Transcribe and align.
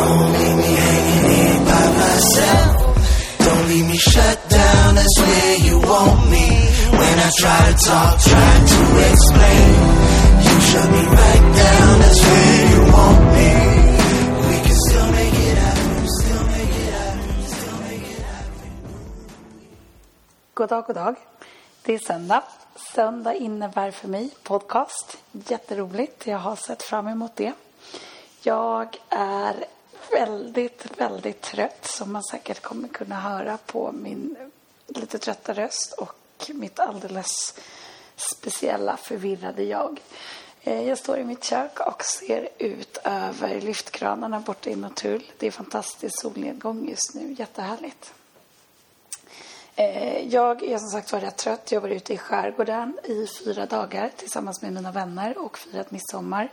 Don't 0.00 0.32
leave 0.38 0.56
me 0.64 0.72
hanging 0.86 1.24
here 1.32 1.60
by 1.70 1.86
myself. 2.02 2.70
Don't 3.44 3.68
leave 3.68 3.86
me 3.92 3.98
shut 3.98 4.38
down, 4.48 4.94
that's 4.98 5.18
where 5.20 5.56
you 5.66 5.76
want 5.90 6.30
me. 6.34 6.46
When 6.98 7.16
I 7.26 7.30
try 7.40 7.60
to 7.70 7.74
talk, 7.88 8.12
try 8.30 8.52
to 8.72 8.80
explain. 9.10 9.70
You 10.46 10.54
shut 10.68 10.88
me 10.96 11.02
right 11.20 11.46
down, 11.64 11.92
that's 12.02 12.20
where 12.28 12.60
you 12.72 12.80
want 12.96 13.20
me. 13.36 13.50
We 14.48 14.56
can 14.66 14.76
still 14.86 15.08
make 15.18 15.36
it 15.48 15.56
happen, 15.64 16.08
still 16.20 16.44
make 16.54 16.74
it 16.84 16.92
happen, 17.00 17.42
still 17.54 17.78
make 17.86 18.06
it 18.14 18.22
happen. 18.32 18.70
God 20.54 20.68
dag, 20.68 20.84
god 20.86 20.96
dag. 20.96 21.16
Det 21.82 21.94
är 21.94 21.98
söndag. 21.98 22.42
Söndag 22.94 23.34
innebär 23.34 23.90
för 23.90 24.08
mig 24.08 24.30
podcast. 24.42 25.18
Jätteroligt. 25.32 26.26
Jag 26.26 26.38
har 26.38 26.56
sett 26.56 26.82
fram 26.82 27.08
emot 27.08 27.32
det. 27.36 27.52
Jag 28.42 28.96
är 29.10 29.64
väldigt, 30.12 30.86
väldigt 30.96 31.40
trött 31.40 31.86
som 31.86 32.12
man 32.12 32.22
säkert 32.22 32.62
kommer 32.62 32.88
kunna 32.88 33.20
höra 33.20 33.58
på 33.66 33.92
min 33.92 34.36
lite 34.86 35.18
trötta 35.18 35.52
röst 35.52 35.92
och 35.92 36.50
mitt 36.54 36.78
alldeles 36.78 37.54
speciella 38.16 38.96
förvirrade 38.96 39.62
jag. 39.62 40.00
Eh, 40.62 40.88
jag 40.88 40.98
står 40.98 41.18
i 41.18 41.24
mitt 41.24 41.44
kök 41.44 41.80
och 41.80 42.04
ser 42.04 42.48
ut 42.58 42.98
över 43.04 43.60
lyftkranarna 43.60 44.40
borta 44.40 44.70
i 44.70 44.76
Norrtull. 44.76 45.22
Det 45.38 45.46
är 45.46 45.50
fantastisk 45.50 46.20
solnedgång 46.20 46.88
just 46.88 47.14
nu. 47.14 47.32
Jättehärligt. 47.38 48.12
Eh, 49.76 50.28
jag 50.28 50.62
är 50.62 50.78
som 50.78 50.88
sagt 50.88 51.12
var 51.12 51.20
rätt 51.20 51.36
trött. 51.36 51.72
Jag 51.72 51.80
var 51.80 51.88
ute 51.88 52.12
i 52.12 52.18
skärgården 52.18 52.98
i 53.04 53.26
fyra 53.26 53.66
dagar 53.66 54.10
tillsammans 54.16 54.62
med 54.62 54.72
mina 54.72 54.92
vänner 54.92 55.38
och 55.38 55.58
firat 55.58 55.90
midsommar. 55.90 56.48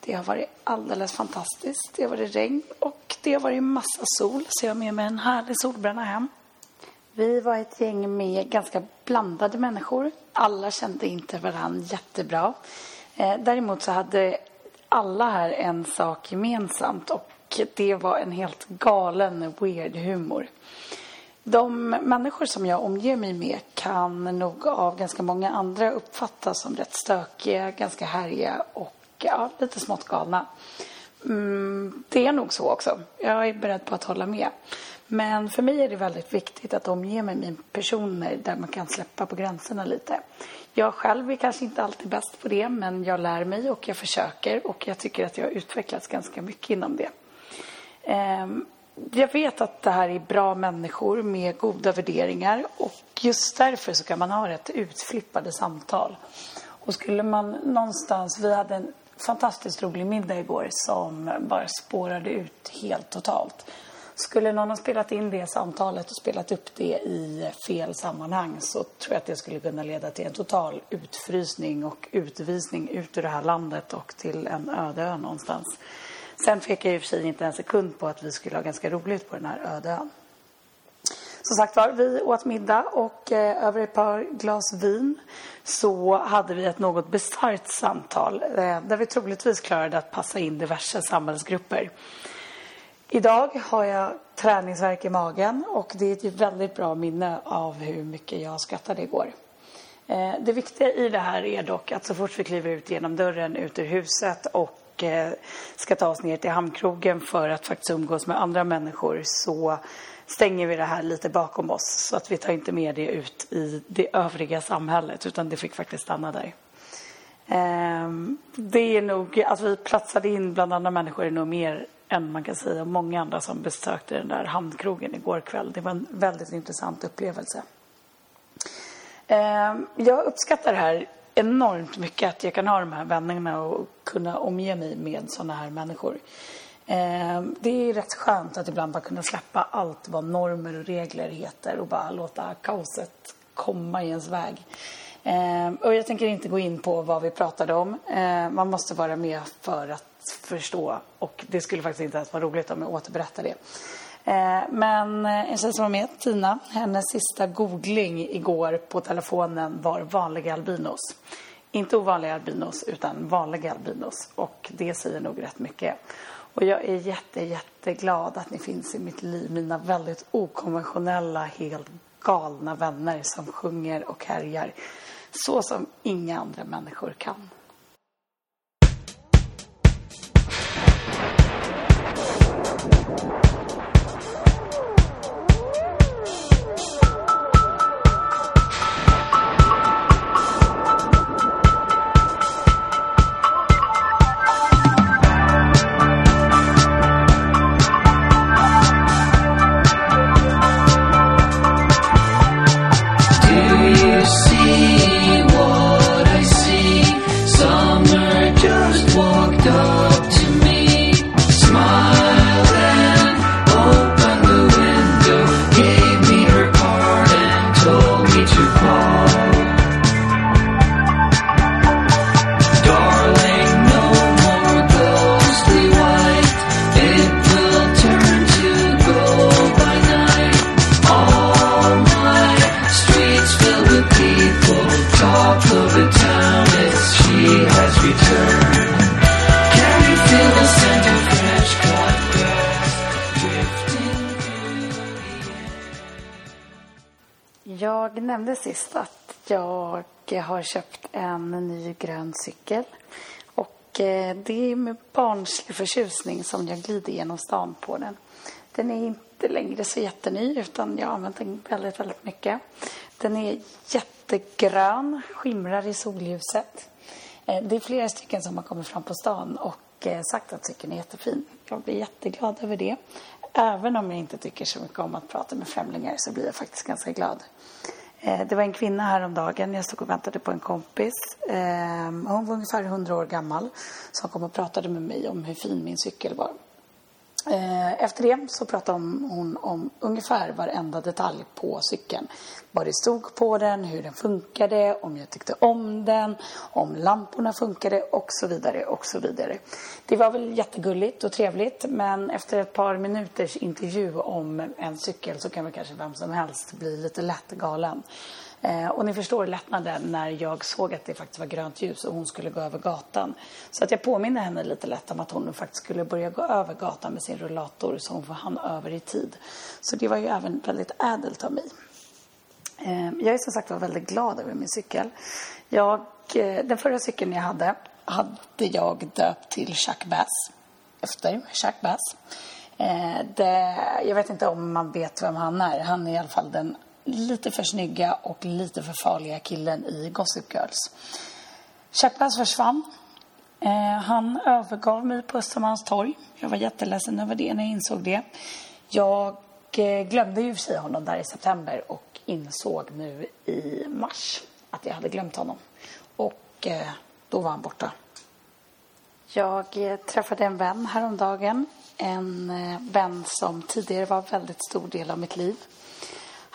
Det 0.00 0.12
har 0.12 0.24
varit 0.24 0.48
alldeles 0.64 1.12
fantastiskt. 1.12 1.92
Det 1.96 2.02
har 2.02 2.10
varit 2.10 2.36
regn 2.36 2.62
och 2.78 3.16
det 3.22 3.32
har 3.32 3.40
varit 3.40 3.62
massa 3.62 4.02
sol 4.18 4.44
så 4.48 4.66
jag 4.66 4.70
har 4.70 4.78
med 4.78 4.94
mig 4.94 5.06
en 5.06 5.18
härlig 5.18 5.60
solbränna 5.60 6.04
hem. 6.04 6.28
Vi 7.12 7.40
var 7.40 7.56
ett 7.56 7.80
gäng 7.80 8.16
med 8.16 8.50
ganska 8.50 8.82
blandade 9.04 9.58
människor. 9.58 10.10
Alla 10.32 10.70
kände 10.70 11.06
inte 11.06 11.38
varandra 11.38 11.86
jättebra. 11.90 12.54
Eh, 13.16 13.34
däremot 13.38 13.82
så 13.82 13.92
hade 13.92 14.38
alla 14.88 15.30
här 15.30 15.50
en 15.50 15.84
sak 15.84 16.32
gemensamt 16.32 17.10
och 17.10 17.60
det 17.74 17.94
var 17.94 18.18
en 18.18 18.32
helt 18.32 18.68
galen 18.68 19.54
weird 19.58 19.96
humor. 19.96 20.46
De 21.50 21.90
människor 21.90 22.46
som 22.46 22.66
jag 22.66 22.84
omger 22.84 23.16
mig 23.16 23.32
med 23.32 23.58
kan 23.74 24.38
nog 24.38 24.66
av 24.66 24.98
ganska 24.98 25.22
många 25.22 25.50
andra 25.50 25.90
uppfattas 25.90 26.60
som 26.62 26.76
rätt 26.76 26.94
stökiga, 26.94 27.70
ganska 27.70 28.04
härliga 28.04 28.62
och 28.72 28.96
ja, 29.18 29.50
lite 29.58 29.80
smått 29.80 30.04
galna. 30.04 30.46
Mm, 31.24 32.04
det 32.08 32.26
är 32.26 32.32
nog 32.32 32.52
så 32.52 32.70
också. 32.70 33.00
Jag 33.18 33.48
är 33.48 33.52
beredd 33.52 33.84
på 33.84 33.94
att 33.94 34.04
hålla 34.04 34.26
med. 34.26 34.48
Men 35.06 35.50
för 35.50 35.62
mig 35.62 35.82
är 35.82 35.88
det 35.88 35.96
väldigt 35.96 36.34
viktigt 36.34 36.74
att 36.74 36.88
omge 36.88 37.22
mig 37.22 37.36
med 37.36 37.56
personer 37.72 38.38
där 38.42 38.56
man 38.56 38.68
kan 38.68 38.86
släppa 38.86 39.26
på 39.26 39.36
gränserna 39.36 39.84
lite. 39.84 40.20
Jag 40.74 40.94
själv 40.94 41.30
är 41.30 41.36
kanske 41.36 41.64
inte 41.64 41.82
alltid 41.82 42.08
bäst 42.08 42.42
på 42.42 42.48
det, 42.48 42.68
men 42.68 43.04
jag 43.04 43.20
lär 43.20 43.44
mig 43.44 43.70
och 43.70 43.88
jag 43.88 43.96
försöker 43.96 44.66
och 44.66 44.88
jag 44.88 44.98
tycker 44.98 45.26
att 45.26 45.38
jag 45.38 45.44
har 45.44 45.50
utvecklats 45.50 46.06
ganska 46.06 46.42
mycket 46.42 46.70
inom 46.70 46.96
det. 46.96 47.10
Ehm, 48.02 48.66
jag 49.12 49.32
vet 49.32 49.60
att 49.60 49.82
det 49.82 49.90
här 49.90 50.08
är 50.08 50.18
bra 50.18 50.54
människor 50.54 51.22
med 51.22 51.58
goda 51.58 51.92
värderingar 51.92 52.66
och 52.76 52.94
just 53.20 53.58
därför 53.58 53.92
så 53.92 54.04
kan 54.04 54.18
man 54.18 54.30
ha 54.30 54.48
rätt 54.48 54.70
utflippade 54.70 55.52
samtal. 55.52 56.16
Och 56.62 56.94
skulle 56.94 57.22
man 57.22 57.50
någonstans, 57.50 58.38
vi 58.40 58.54
hade 58.54 58.74
en 58.74 58.92
fantastiskt 59.26 59.82
rolig 59.82 60.06
middag 60.06 60.40
igår 60.40 60.68
som 60.70 61.30
bara 61.40 61.68
spårade 61.68 62.30
ut 62.30 62.68
helt 62.82 63.10
totalt. 63.10 63.70
Skulle 64.14 64.52
någon 64.52 64.70
ha 64.70 64.76
spelat 64.76 65.12
in 65.12 65.30
det 65.30 65.50
samtalet 65.50 66.10
och 66.10 66.16
spelat 66.16 66.52
upp 66.52 66.74
det 66.76 66.98
i 66.98 67.50
fel 67.66 67.94
sammanhang 67.94 68.56
så 68.60 68.84
tror 68.84 69.12
jag 69.12 69.16
att 69.16 69.26
det 69.26 69.36
skulle 69.36 69.60
kunna 69.60 69.82
leda 69.82 70.10
till 70.10 70.26
en 70.26 70.32
total 70.32 70.80
utfrysning 70.90 71.84
och 71.84 72.08
utvisning 72.12 72.88
ut 72.88 73.18
ur 73.18 73.22
det 73.22 73.28
här 73.28 73.42
landet 73.42 73.92
och 73.92 74.14
till 74.16 74.46
en 74.46 74.68
öde 74.68 75.02
ö 75.02 75.16
någonstans. 75.16 75.78
Sen 76.44 76.60
fick 76.60 76.84
jag 76.84 76.94
i 76.94 76.98
och 76.98 77.00
för 77.00 77.08
sig 77.08 77.26
inte 77.26 77.46
en 77.46 77.52
sekund 77.52 77.98
på 77.98 78.06
att 78.06 78.22
vi 78.22 78.32
skulle 78.32 78.56
ha 78.56 78.62
ganska 78.62 78.90
roligt 78.90 79.30
på 79.30 79.36
den 79.36 79.46
här 79.46 79.60
öde 79.76 79.90
ön. 79.90 80.10
Som 81.42 81.56
sagt 81.56 81.76
var, 81.76 81.92
vi 81.92 82.20
åt 82.22 82.44
middag 82.44 82.84
och 82.92 83.32
eh, 83.32 83.64
över 83.64 83.80
ett 83.80 83.94
par 83.94 84.26
glas 84.30 84.82
vin 84.82 85.18
så 85.64 86.16
hade 86.18 86.54
vi 86.54 86.64
ett 86.64 86.78
något 86.78 87.08
bisarrt 87.08 87.68
samtal 87.68 88.42
eh, 88.42 88.80
där 88.80 88.96
vi 88.96 89.06
troligtvis 89.06 89.60
klarade 89.60 89.98
att 89.98 90.10
passa 90.10 90.38
in 90.38 90.58
diverse 90.58 91.02
samhällsgrupper. 91.02 91.90
Idag 93.08 93.60
har 93.64 93.84
jag 93.84 94.12
träningsvärk 94.34 95.04
i 95.04 95.08
magen 95.08 95.64
och 95.68 95.92
det 95.94 96.06
är 96.06 96.26
ett 96.26 96.34
väldigt 96.34 96.74
bra 96.74 96.94
minne 96.94 97.40
av 97.44 97.74
hur 97.74 98.04
mycket 98.04 98.40
jag 98.40 98.60
skrattade 98.60 99.02
igår. 99.02 99.32
Eh, 100.06 100.34
Det 100.40 100.52
viktiga 100.52 100.92
i 100.92 101.08
det 101.08 101.18
här 101.18 101.44
är 101.44 101.62
dock 101.62 101.92
att 101.92 102.04
så 102.04 102.14
fort 102.14 102.38
vi 102.38 102.44
kliver 102.44 102.70
ut 102.70 102.90
genom 102.90 103.16
dörren 103.16 103.56
ut 103.56 103.78
ur 103.78 103.84
huset 103.84 104.46
och 104.46 104.79
Eh, 105.02 105.32
ska 105.76 105.96
ta 105.96 106.08
oss 106.08 106.22
ner 106.22 106.36
till 106.36 106.50
hamnkrogen 106.50 107.20
för 107.20 107.48
att 107.48 107.66
faktiskt 107.66 107.90
umgås 107.90 108.26
med 108.26 108.42
andra 108.42 108.64
människor 108.64 109.20
så 109.24 109.78
stänger 110.26 110.66
vi 110.66 110.76
det 110.76 110.84
här 110.84 111.02
lite 111.02 111.28
bakom 111.28 111.70
oss 111.70 112.06
så 112.10 112.16
att 112.16 112.32
vi 112.32 112.36
tar 112.36 112.52
inte 112.52 112.72
med 112.72 112.94
det 112.94 113.06
ut 113.06 113.52
i 113.52 113.82
det 113.86 114.16
övriga 114.16 114.60
samhället 114.60 115.26
utan 115.26 115.48
det 115.48 115.56
fick 115.56 115.74
faktiskt 115.74 116.02
stanna 116.02 116.32
där. 116.32 116.54
Ehm, 117.46 118.38
det 118.54 118.96
är 118.96 119.02
nog, 119.02 119.42
att 119.42 119.60
vi 119.60 119.76
platsade 119.76 120.28
in 120.28 120.54
bland 120.54 120.72
andra 120.72 120.90
människor 120.90 121.24
är 121.24 121.30
nog 121.30 121.46
mer 121.46 121.86
än 122.08 122.32
man 122.32 122.44
kan 122.44 122.54
säga 122.54 122.82
om 122.82 122.92
många 122.92 123.20
andra 123.20 123.40
som 123.40 123.62
besökte 123.62 124.18
den 124.18 124.28
där 124.28 124.44
hamnkrogen 124.44 125.14
igår 125.14 125.40
kväll. 125.40 125.72
Det 125.72 125.80
var 125.80 125.90
en 125.90 126.06
väldigt 126.10 126.52
intressant 126.52 127.04
upplevelse. 127.04 127.62
Ehm, 129.26 129.86
jag 129.96 130.24
uppskattar 130.24 130.72
det 130.72 130.78
här 130.78 131.06
enormt 131.34 131.98
mycket 131.98 132.28
att 132.28 132.44
jag 132.44 132.54
kan 132.54 132.66
ha 132.68 132.80
de 132.80 132.92
här 132.92 133.04
vändningarna 133.04 133.62
och 133.62 133.86
kunna 134.04 134.38
omge 134.38 134.74
mig 134.74 134.96
med 134.96 135.24
sådana 135.30 135.54
här 135.54 135.70
människor. 135.70 136.14
Eh, 136.86 137.42
Det 137.60 137.70
är 137.90 137.92
rätt 137.94 138.14
skönt 138.14 138.56
att 138.58 138.68
ibland 138.68 138.92
bara 138.92 139.00
kunna 139.00 139.22
släppa 139.22 139.62
allt 139.70 140.08
vad 140.08 140.24
normer 140.24 140.78
och 140.78 140.84
regler 140.86 141.28
heter 141.28 141.78
och 141.78 141.86
bara 141.86 142.10
låta 142.10 142.54
kaoset 142.54 143.34
komma 143.54 144.02
i 144.04 144.08
ens 144.08 144.28
väg. 144.28 144.66
Eh, 145.22 145.72
Och 145.80 145.94
jag 145.94 146.06
tänker 146.06 146.26
inte 146.26 146.48
gå 146.48 146.58
in 146.58 146.78
på 146.78 147.02
vad 147.02 147.22
vi 147.22 147.30
pratade 147.30 147.74
om. 147.74 147.98
Eh, 148.06 148.50
Man 148.50 148.70
måste 148.70 148.94
vara 148.94 149.16
med 149.16 149.40
för 149.60 149.88
att 149.88 150.04
förstå 150.42 150.98
och 151.18 151.44
det 151.48 151.60
skulle 151.60 151.82
faktiskt 151.82 152.00
inte 152.00 152.16
ens 152.16 152.32
vara 152.32 152.44
roligt 152.44 152.70
om 152.70 152.82
jag 152.82 152.94
återberättar 152.94 153.42
det. 153.42 153.54
Eh, 154.30 154.62
men 154.70 155.26
eh, 155.26 155.50
en 155.50 155.58
tjej 155.58 155.72
som 155.72 155.82
var 155.82 155.88
med, 155.88 156.08
Tina, 156.18 156.58
hennes 156.70 157.04
sista 157.12 157.46
googling 157.46 158.20
igår 158.20 158.78
på 158.88 159.00
telefonen 159.00 159.82
var 159.82 160.00
vanliga 160.00 160.54
albinos. 160.54 161.00
Inte 161.70 161.96
ovanliga 161.96 162.34
albinos, 162.34 162.82
utan 162.82 163.28
vanliga 163.28 163.72
albinos. 163.72 164.30
Och 164.34 164.72
det 164.76 164.94
säger 164.94 165.20
nog 165.20 165.42
rätt 165.42 165.58
mycket. 165.58 165.96
Och 166.54 166.62
jag 166.62 166.84
är 166.84 166.94
jätte, 166.94 167.44
jätteglad 167.44 168.38
att 168.38 168.50
ni 168.50 168.58
finns 168.58 168.94
i 168.94 168.98
mitt 168.98 169.22
liv. 169.22 169.50
Mina 169.50 169.78
väldigt 169.78 170.24
okonventionella, 170.30 171.44
helt 171.44 171.86
galna 172.20 172.74
vänner 172.74 173.20
som 173.22 173.46
sjunger 173.46 174.10
och 174.10 174.24
härjar. 174.24 174.72
Så 175.30 175.62
som 175.62 175.86
inga 176.02 176.40
andra 176.40 176.64
människor 176.64 177.14
kan. 177.18 177.50
Sist 248.62 248.96
att 248.96 249.42
jag 249.46 250.04
har 250.42 250.62
köpt 250.62 251.06
en 251.12 251.68
ny 251.68 251.94
grön 251.98 252.32
cykel. 252.44 252.84
Och 253.54 254.00
eh, 254.00 254.36
det 254.36 254.72
är 254.72 254.76
med 254.76 254.96
barnslig 255.12 255.76
förtjusning 255.76 256.44
som 256.44 256.68
jag 256.68 256.78
glider 256.78 257.12
genom 257.12 257.38
stan 257.38 257.74
på 257.80 257.98
den. 257.98 258.16
Den 258.72 258.90
är 258.90 259.06
inte 259.06 259.48
längre 259.48 259.84
så 259.84 260.00
jätteny 260.00 260.60
utan 260.60 260.98
jag 260.98 261.06
har 261.06 261.14
använt 261.14 261.36
den 261.36 261.62
väldigt, 261.68 262.00
väldigt 262.00 262.24
mycket. 262.24 262.60
Den 263.18 263.36
är 263.36 263.60
jättegrön, 263.88 265.22
skimrar 265.34 265.86
i 265.86 265.94
solljuset. 265.94 266.90
Eh, 267.46 267.62
det 267.62 267.76
är 267.76 267.80
flera 267.80 268.08
stycken 268.08 268.42
som 268.42 268.56
har 268.56 268.64
kommit 268.64 268.88
fram 268.88 269.02
på 269.02 269.14
stan 269.14 269.56
och 269.56 270.06
eh, 270.06 270.20
sagt 270.30 270.52
att 270.52 270.66
cykeln 270.66 270.92
är 270.92 270.96
jättefin. 270.96 271.44
Jag 271.64 271.80
blir 271.80 271.94
jätteglad 271.94 272.56
över 272.60 272.76
det. 272.76 272.96
Även 273.52 273.96
om 273.96 274.10
jag 274.10 274.18
inte 274.18 274.36
tycker 274.36 274.64
så 274.64 274.80
mycket 274.80 274.98
om 274.98 275.14
att 275.14 275.28
prata 275.28 275.54
med 275.56 275.68
främlingar 275.68 276.14
så 276.18 276.32
blir 276.32 276.46
jag 276.46 276.54
faktiskt 276.54 276.86
ganska 276.86 277.12
glad. 277.12 277.42
Eh, 278.22 278.46
det 278.48 278.54
var 278.54 278.62
en 278.62 278.72
kvinna 278.72 279.02
häromdagen, 279.02 279.74
jag 279.74 279.84
stod 279.84 280.02
och 280.02 280.10
väntade 280.10 280.38
på 280.38 280.50
en 280.50 280.60
kompis. 280.60 281.14
Eh, 281.48 282.04
hon 282.04 282.46
var 282.46 282.54
ungefär 282.54 282.84
100 282.84 283.16
år 283.16 283.26
gammal 283.26 283.68
som 284.12 284.30
kom 284.30 284.42
och 284.42 284.52
pratade 284.52 284.88
med 284.88 285.02
mig 285.02 285.28
om 285.28 285.44
hur 285.44 285.54
fin 285.54 285.84
min 285.84 285.98
cykel 285.98 286.34
var. 286.34 286.50
Eh, 287.46 288.02
efter 288.04 288.22
det 288.22 288.50
så 288.50 288.64
pratade 288.64 288.98
hon 288.98 289.58
om 289.60 289.90
ungefär 290.00 290.52
varenda 290.52 291.00
detalj 291.00 291.44
på 291.54 291.78
cykeln. 291.82 292.28
Vad 292.70 292.86
det 292.86 292.94
stod 292.94 293.34
på 293.34 293.58
den, 293.58 293.84
hur 293.84 294.02
den 294.02 294.12
funkade, 294.12 294.94
om 295.02 295.16
jag 295.16 295.30
tyckte 295.30 295.54
om 295.58 296.04
den, 296.04 296.36
om 296.72 296.96
lamporna 296.96 297.52
funkade 297.52 298.02
och 298.02 298.26
så 298.28 298.46
vidare 298.46 298.84
och 298.84 299.06
så 299.06 299.18
vidare. 299.18 299.58
Det 300.06 300.16
var 300.16 300.30
väl 300.30 300.58
jättegulligt 300.58 301.24
och 301.24 301.32
trevligt 301.32 301.84
men 301.88 302.30
efter 302.30 302.58
ett 302.58 302.72
par 302.72 302.96
minuters 302.96 303.56
intervju 303.56 304.18
om 304.18 304.72
en 304.78 304.98
cykel 304.98 305.40
så 305.40 305.50
kan 305.50 305.64
väl 305.64 305.72
kanske 305.72 305.94
vem 305.94 306.14
som 306.14 306.30
helst 306.30 306.72
bli 306.72 306.96
lite 306.96 307.22
lätt 307.22 307.50
galen. 307.50 308.02
Eh, 308.62 308.88
och 308.88 309.04
ni 309.04 309.14
förstår 309.14 309.46
lättnaden 309.46 310.02
när 310.02 310.28
jag 310.28 310.64
såg 310.64 310.94
att 310.94 311.04
det 311.04 311.14
faktiskt 311.14 311.38
var 311.38 311.46
grönt 311.46 311.82
ljus 311.82 312.04
och 312.04 312.14
hon 312.14 312.26
skulle 312.26 312.50
gå 312.50 312.60
över 312.60 312.78
gatan. 312.78 313.34
Så 313.70 313.84
att 313.84 313.90
jag 313.90 314.02
påminner 314.02 314.40
henne 314.40 314.64
lite 314.64 314.86
lätt 314.86 315.10
om 315.10 315.20
att 315.20 315.30
hon 315.30 315.52
faktiskt 315.52 315.84
skulle 315.84 316.04
börja 316.04 316.30
gå 316.30 316.42
över 316.42 316.74
gatan 316.74 317.12
med 317.12 317.22
sin 317.22 317.38
rullator 317.38 317.96
så 317.98 318.12
hon 318.12 318.22
får 318.22 318.34
han 318.34 318.58
över 318.58 318.90
i 318.90 319.00
tid. 319.00 319.36
Så 319.80 319.96
det 319.96 320.08
var 320.08 320.16
ju 320.16 320.26
även 320.26 320.60
väldigt 320.66 320.90
ädelt 320.98 321.44
av 321.44 321.52
mig. 321.52 321.64
Eh, 322.78 323.06
jag 323.06 323.34
är 323.34 323.38
som 323.38 323.52
sagt 323.52 323.70
var 323.70 323.78
väldigt 323.78 324.08
glad 324.08 324.40
över 324.40 324.54
min 324.54 324.68
cykel. 324.68 325.10
Jag, 325.68 326.00
eh, 326.34 326.64
den 326.64 326.78
förra 326.78 326.98
cykeln 326.98 327.32
jag 327.32 327.42
hade 327.42 327.74
hade 328.04 328.36
jag 328.58 329.10
döpt 329.14 329.50
till 329.50 329.74
Chuck 329.74 330.04
Bass 330.04 330.50
efter 331.00 331.40
Chuck 331.52 331.80
Bass. 331.80 332.16
Eh, 332.78 333.26
det, 333.36 333.76
jag 334.04 334.14
vet 334.14 334.30
inte 334.30 334.46
om 334.46 334.72
man 334.72 334.92
vet 334.92 335.22
vem 335.22 335.36
han 335.36 335.60
är. 335.60 335.80
Han 335.80 336.06
är 336.06 336.14
i 336.14 336.18
alla 336.18 336.28
fall 336.28 336.52
den 336.52 336.76
lite 337.04 337.50
för 337.50 337.62
snygga 337.62 338.12
och 338.12 338.44
lite 338.44 338.82
för 338.82 338.92
farliga 338.92 339.38
killen 339.38 339.86
i 339.86 340.10
Gossip 340.10 340.54
Girls. 340.54 340.90
Chaplas 341.92 342.36
försvann. 342.36 342.82
Eh, 343.60 343.70
han 344.02 344.40
övergav 344.46 345.06
mig 345.06 345.22
på 345.22 345.38
Östermalmstorg. 345.38 346.18
Jag 346.36 346.48
var 346.48 346.56
jätteledsen 346.56 347.20
över 347.20 347.34
det 347.34 347.54
när 347.54 347.62
jag 347.62 347.72
insåg 347.72 348.00
det. 348.00 348.22
Jag 348.88 349.36
eh, 349.72 350.08
glömde 350.08 350.40
ju 350.40 350.56
sig 350.56 350.78
honom 350.78 351.04
där 351.04 351.16
i 351.16 351.24
september 351.24 351.92
och 351.92 352.20
insåg 352.26 352.90
nu 352.96 353.26
i 353.44 353.84
mars 353.88 354.42
att 354.70 354.86
jag 354.86 354.94
hade 354.94 355.08
glömt 355.08 355.36
honom. 355.36 355.56
Och 356.16 356.66
eh, 356.66 356.90
då 357.28 357.40
var 357.40 357.50
han 357.50 357.60
borta. 357.60 357.92
Jag 359.26 359.76
eh, 359.76 359.96
träffade 359.96 360.44
en 360.44 360.56
vän 360.56 360.86
häromdagen. 360.86 361.66
En 361.96 362.50
eh, 362.50 362.80
vän 362.92 363.24
som 363.26 363.62
tidigare 363.62 364.04
var 364.04 364.18
en 364.18 364.24
väldigt 364.30 364.64
stor 364.64 364.88
del 364.88 365.10
av 365.10 365.18
mitt 365.18 365.36
liv. 365.36 365.56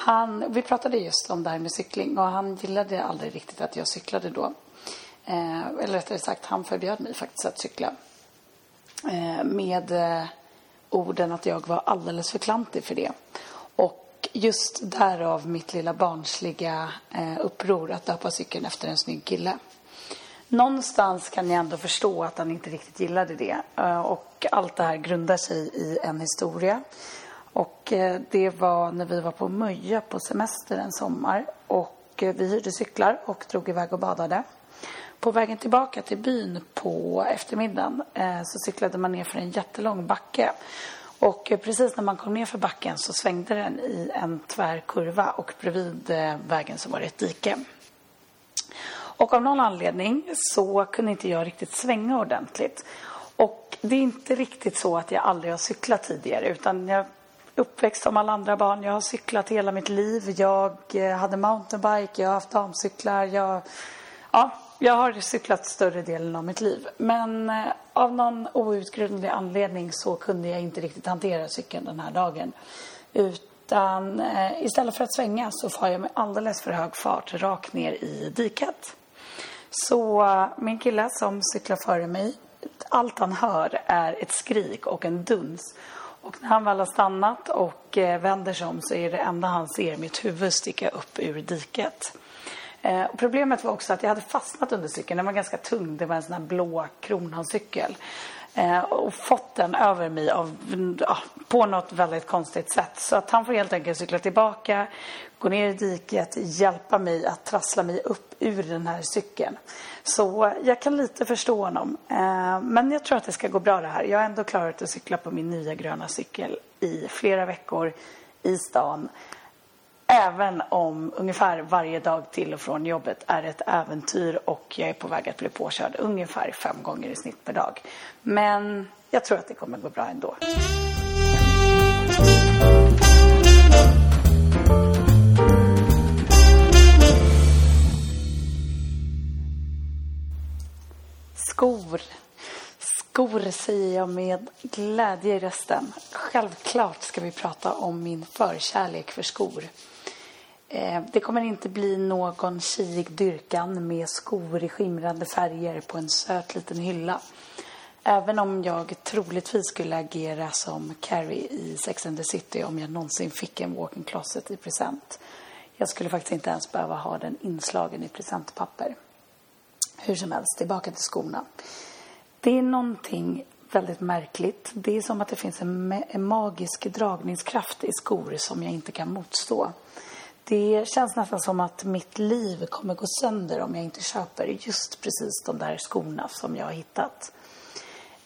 Han, 0.05 0.51
vi 0.51 0.61
pratade 0.61 0.97
just 0.97 1.29
om 1.29 1.43
det 1.43 1.49
här 1.49 1.59
med 1.59 1.71
cykling 1.71 2.17
och 2.17 2.23
han 2.23 2.55
gillade 2.55 3.03
aldrig 3.03 3.35
riktigt 3.35 3.61
att 3.61 3.75
jag 3.75 3.87
cyklade 3.87 4.29
då. 4.29 4.53
Eh, 5.25 5.67
eller 5.67 5.93
rättare 5.93 6.19
sagt, 6.19 6.45
han 6.45 6.63
förbjöd 6.63 7.01
mig 7.01 7.13
faktiskt 7.13 7.45
att 7.45 7.59
cykla. 7.59 7.91
Eh, 9.03 9.43
med 9.43 9.91
eh, 9.91 10.25
orden 10.89 11.31
att 11.31 11.45
jag 11.45 11.67
var 11.67 11.81
alldeles 11.85 12.31
för 12.31 12.39
klantig 12.39 12.83
för 12.83 12.95
det. 12.95 13.11
Och 13.75 14.27
just 14.33 14.79
därav 14.83 15.47
mitt 15.47 15.73
lilla 15.73 15.93
barnsliga 15.93 16.89
eh, 17.11 17.37
uppror 17.39 17.91
att 17.91 18.05
döpa 18.05 18.31
cykeln 18.31 18.65
efter 18.65 18.87
en 18.87 18.97
snygg 18.97 19.25
kille. 19.25 19.57
Någonstans 20.47 21.29
kan 21.29 21.49
jag 21.49 21.59
ändå 21.59 21.77
förstå 21.77 22.23
att 22.23 22.37
han 22.37 22.51
inte 22.51 22.69
riktigt 22.69 22.99
gillade 22.99 23.35
det. 23.35 23.57
Eh, 23.75 24.01
och 24.01 24.45
allt 24.51 24.75
det 24.75 24.83
här 24.83 24.97
grundar 24.97 25.37
sig 25.37 25.57
i 25.73 25.97
en 26.03 26.21
historia 26.21 26.81
och 27.55 27.93
eh, 27.93 28.21
det 28.31 28.49
var 28.49 28.91
när 28.91 29.05
vi 29.05 29.21
var 29.21 29.31
på 29.31 29.49
Möja 29.49 30.01
på 30.01 30.19
semester 30.19 30.77
en 30.77 30.91
sommar. 30.91 31.45
Och 31.67 32.23
eh, 32.23 32.35
vi 32.35 32.47
hyrde 32.47 32.71
cyklar 32.71 33.21
och 33.25 33.45
drog 33.49 33.69
iväg 33.69 33.93
och 33.93 33.99
badade. 33.99 34.43
På 35.19 35.31
vägen 35.31 35.57
tillbaka 35.57 36.01
till 36.01 36.17
byn 36.17 36.59
på 36.73 37.25
eftermiddagen 37.29 38.03
eh, 38.13 38.41
så 38.43 38.59
cyklade 38.65 38.97
man 38.97 39.11
ner 39.11 39.23
för 39.23 39.39
en 39.39 39.49
jättelång 39.49 40.07
backe. 40.07 40.51
Och 41.19 41.51
precis 41.63 41.97
när 41.97 42.03
man 42.03 42.17
kom 42.17 42.33
ner 42.33 42.45
för 42.45 42.57
backen 42.57 42.97
så 42.97 43.13
svängde 43.13 43.55
den 43.55 43.79
i 43.79 44.11
en 44.13 44.39
tvärkurva 44.39 45.31
och 45.31 45.53
bredvid 45.61 46.11
vägen 46.47 46.77
så 46.77 46.89
var 46.89 46.99
det 46.99 47.05
ett 47.05 47.17
dike. 47.17 47.57
Och 48.93 49.33
av 49.33 49.41
någon 49.41 49.59
anledning 49.59 50.23
så 50.35 50.85
kunde 50.85 51.11
inte 51.11 51.29
jag 51.29 51.47
riktigt 51.47 51.71
svänga 51.71 52.19
ordentligt. 52.19 52.85
Och 53.35 53.77
det 53.81 53.95
är 53.95 54.01
inte 54.01 54.35
riktigt 54.35 54.77
så 54.77 54.97
att 54.97 55.11
jag 55.11 55.23
aldrig 55.23 55.53
har 55.53 55.57
cyklat 55.57 56.03
tidigare 56.03 56.47
utan 56.47 56.87
jag 56.87 57.05
uppväxt 57.55 58.03
som 58.03 58.17
alla 58.17 58.31
andra 58.31 58.57
barn. 58.57 58.83
Jag 58.83 58.93
har 58.93 59.01
cyklat 59.01 59.49
hela 59.49 59.71
mitt 59.71 59.89
liv. 59.89 60.33
Jag 60.37 60.77
eh, 60.93 61.17
hade 61.17 61.37
mountainbike, 61.37 62.21
jag 62.21 62.29
har 62.29 62.33
haft 62.33 62.51
damcyklar. 62.51 63.25
Jag, 63.25 63.61
ja, 64.31 64.51
jag 64.79 64.93
har 64.93 65.13
cyklat 65.13 65.65
större 65.65 66.01
delen 66.01 66.35
av 66.35 66.43
mitt 66.43 66.61
liv. 66.61 66.87
Men 66.97 67.49
eh, 67.49 67.65
av 67.93 68.13
någon 68.13 68.47
outgrundlig 68.53 69.29
anledning 69.29 69.91
så 69.91 70.15
kunde 70.15 70.47
jag 70.47 70.61
inte 70.61 70.81
riktigt 70.81 71.05
hantera 71.05 71.47
cykeln 71.47 71.85
den 71.85 71.99
här 71.99 72.11
dagen. 72.11 72.51
Utan 73.13 74.19
eh, 74.19 74.63
istället 74.63 74.95
för 74.95 75.03
att 75.03 75.15
svänga 75.15 75.49
så 75.51 75.69
far 75.69 75.87
jag 75.87 76.01
med 76.01 76.09
alldeles 76.13 76.61
för 76.61 76.71
hög 76.71 76.95
fart 76.95 77.33
rakt 77.33 77.73
ner 77.73 77.91
i 77.91 78.31
diket. 78.35 78.95
Så 79.69 80.27
min 80.57 80.79
kille 80.79 81.09
som 81.11 81.41
cyklar 81.43 81.77
före 81.85 82.07
mig, 82.07 82.33
allt 82.89 83.19
han 83.19 83.31
hör 83.31 83.81
är 83.85 84.21
ett 84.21 84.31
skrik 84.31 84.87
och 84.87 85.05
en 85.05 85.23
duns. 85.23 85.75
Och 86.25 86.35
när 86.41 86.49
han 86.49 86.63
väl 86.63 86.79
har 86.79 86.85
stannat 86.85 87.49
och 87.49 87.97
eh, 87.97 88.21
vänder 88.21 88.53
sig 88.53 88.67
om 88.67 88.81
så 88.81 88.93
är 88.93 89.11
det 89.11 89.17
enda 89.17 89.47
han 89.47 89.67
ser 89.67 89.97
mitt 89.97 90.25
huvud 90.25 90.53
sticka 90.53 90.89
upp 90.89 91.19
ur 91.19 91.41
diket. 91.41 92.17
Eh, 92.81 93.05
problemet 93.17 93.63
var 93.63 93.71
också 93.71 93.93
att 93.93 94.03
jag 94.03 94.09
hade 94.09 94.21
fastnat 94.21 94.71
under 94.71 94.87
cykeln. 94.87 95.17
Den 95.17 95.25
var 95.25 95.33
ganska 95.33 95.57
tung. 95.57 95.97
Det 95.97 96.05
var 96.05 96.15
en 96.15 96.23
sån 96.23 96.33
här 96.33 96.39
blå 96.39 96.87
Kronancykel. 96.99 97.97
Eh, 98.57 98.79
och 98.79 99.13
fått 99.13 99.55
den 99.55 99.75
över 99.75 100.09
mig 100.09 100.29
av, 100.29 100.57
ja, 100.99 101.17
på 101.47 101.65
något 101.65 101.93
väldigt 101.93 102.27
konstigt 102.27 102.71
sätt. 102.71 102.99
Så 102.99 103.15
att 103.15 103.29
han 103.29 103.45
får 103.45 103.53
helt 103.53 103.73
enkelt 103.73 103.97
cykla 103.97 104.19
tillbaka, 104.19 104.87
gå 105.39 105.49
ner 105.49 105.69
i 105.69 105.73
diket, 105.73 106.37
hjälpa 106.37 106.97
mig 106.97 107.25
att 107.25 107.45
trassla 107.45 107.83
mig 107.83 107.99
upp 107.99 108.35
ur 108.39 108.63
den 108.63 108.87
här 108.87 109.01
cykeln. 109.01 109.57
Så 110.03 110.53
jag 110.63 110.81
kan 110.81 110.97
lite 110.97 111.25
förstå 111.25 111.63
honom. 111.63 111.97
Eh, 112.09 112.61
men 112.61 112.91
jag 112.91 113.03
tror 113.03 113.17
att 113.17 113.23
det 113.23 113.31
ska 113.31 113.47
gå 113.47 113.59
bra 113.59 113.81
det 113.81 113.87
här. 113.87 114.03
Jag 114.03 114.19
har 114.19 114.25
ändå 114.25 114.43
klarat 114.43 114.81
att 114.81 114.89
cykla 114.89 115.17
på 115.17 115.31
min 115.31 115.49
nya 115.49 115.75
gröna 115.75 116.07
cykel 116.07 116.59
i 116.79 117.07
flera 117.07 117.45
veckor 117.45 117.93
i 118.43 118.57
stan. 118.57 119.09
Även 120.15 120.61
om 120.69 121.13
ungefär 121.15 121.61
varje 121.61 121.99
dag 121.99 122.31
till 122.31 122.53
och 122.53 122.61
från 122.61 122.85
jobbet 122.85 123.23
är 123.27 123.43
ett 123.43 123.61
äventyr 123.67 124.39
och 124.45 124.75
jag 124.77 124.89
är 124.89 124.93
på 124.93 125.07
väg 125.07 125.29
att 125.29 125.37
bli 125.37 125.49
påkörd 125.49 125.95
ungefär 125.99 126.51
fem 126.51 126.75
gånger 126.81 127.09
i 127.09 127.15
snitt 127.15 127.45
per 127.45 127.53
dag. 127.53 127.81
Men 128.21 128.87
jag 129.11 129.25
tror 129.25 129.37
att 129.37 129.47
det 129.47 129.53
kommer 129.53 129.77
gå 129.77 129.89
bra 129.89 130.07
ändå. 130.07 130.35
Skor. 141.35 142.01
Skor 142.79 143.51
säger 143.51 143.97
jag 143.97 144.09
med 144.09 144.47
glädje 144.61 145.35
i 145.35 145.39
rösten. 145.39 145.93
Självklart 146.11 147.01
ska 147.01 147.21
vi 147.21 147.31
prata 147.31 147.73
om 147.73 148.03
min 148.03 148.25
förkärlek 148.25 149.11
för 149.11 149.21
skor. 149.23 149.63
Eh, 150.75 151.01
det 151.13 151.19
kommer 151.19 151.41
inte 151.41 151.69
bli 151.69 151.97
någon 151.97 152.59
tjejig 152.59 153.11
dyrkan 153.11 153.87
med 153.87 154.09
skor 154.09 154.63
i 154.63 154.69
skimrande 154.69 155.25
färger 155.25 155.81
på 155.81 155.97
en 155.97 156.09
söt 156.09 156.55
liten 156.55 156.77
hylla. 156.77 157.21
Även 158.03 158.39
om 158.39 158.63
jag 158.63 159.03
troligtvis 159.03 159.67
skulle 159.67 159.97
agera 159.97 160.51
som 160.51 160.93
Carrie 160.99 161.47
i 161.47 161.77
Sex 161.77 162.05
and 162.05 162.17
the 162.17 162.23
City 162.23 162.63
om 162.63 162.79
jag 162.79 162.89
någonsin 162.89 163.31
fick 163.31 163.61
en 163.61 163.75
walk-in 163.75 164.03
closet 164.03 164.51
i 164.51 164.57
present. 164.57 165.19
Jag 165.75 165.89
skulle 165.89 166.09
faktiskt 166.09 166.31
inte 166.31 166.49
ens 166.49 166.71
behöva 166.71 166.95
ha 166.95 167.17
den 167.17 167.37
inslagen 167.41 168.03
i 168.03 168.07
presentpapper. 168.07 168.95
Hur 169.97 170.15
som 170.15 170.31
helst, 170.31 170.57
tillbaka 170.57 170.91
till 170.91 171.03
skorna. 171.03 171.45
Det 172.39 172.57
är 172.57 172.61
någonting 172.61 173.45
väldigt 173.71 173.99
märkligt. 173.99 174.71
Det 174.73 174.97
är 174.97 175.01
som 175.01 175.21
att 175.21 175.27
det 175.27 175.35
finns 175.35 175.61
en, 175.61 176.03
en 176.09 176.23
magisk 176.23 176.85
dragningskraft 176.85 177.83
i 177.83 177.91
skor 177.91 178.35
som 178.37 178.63
jag 178.63 178.71
inte 178.73 178.91
kan 178.91 179.13
motstå. 179.13 179.71
Det 180.47 180.87
känns 180.87 181.15
nästan 181.15 181.41
som 181.41 181.59
att 181.59 181.83
mitt 181.83 182.19
liv 182.19 182.65
kommer 182.65 182.95
gå 182.95 183.05
sönder 183.21 183.61
om 183.61 183.75
jag 183.75 183.83
inte 183.83 184.03
köper 184.03 184.45
just 184.45 185.01
precis 185.01 185.43
de 185.45 185.57
där 185.57 185.77
skorna 185.77 186.27
som 186.27 186.55
jag 186.55 186.65
har 186.65 186.71
hittat. 186.71 187.31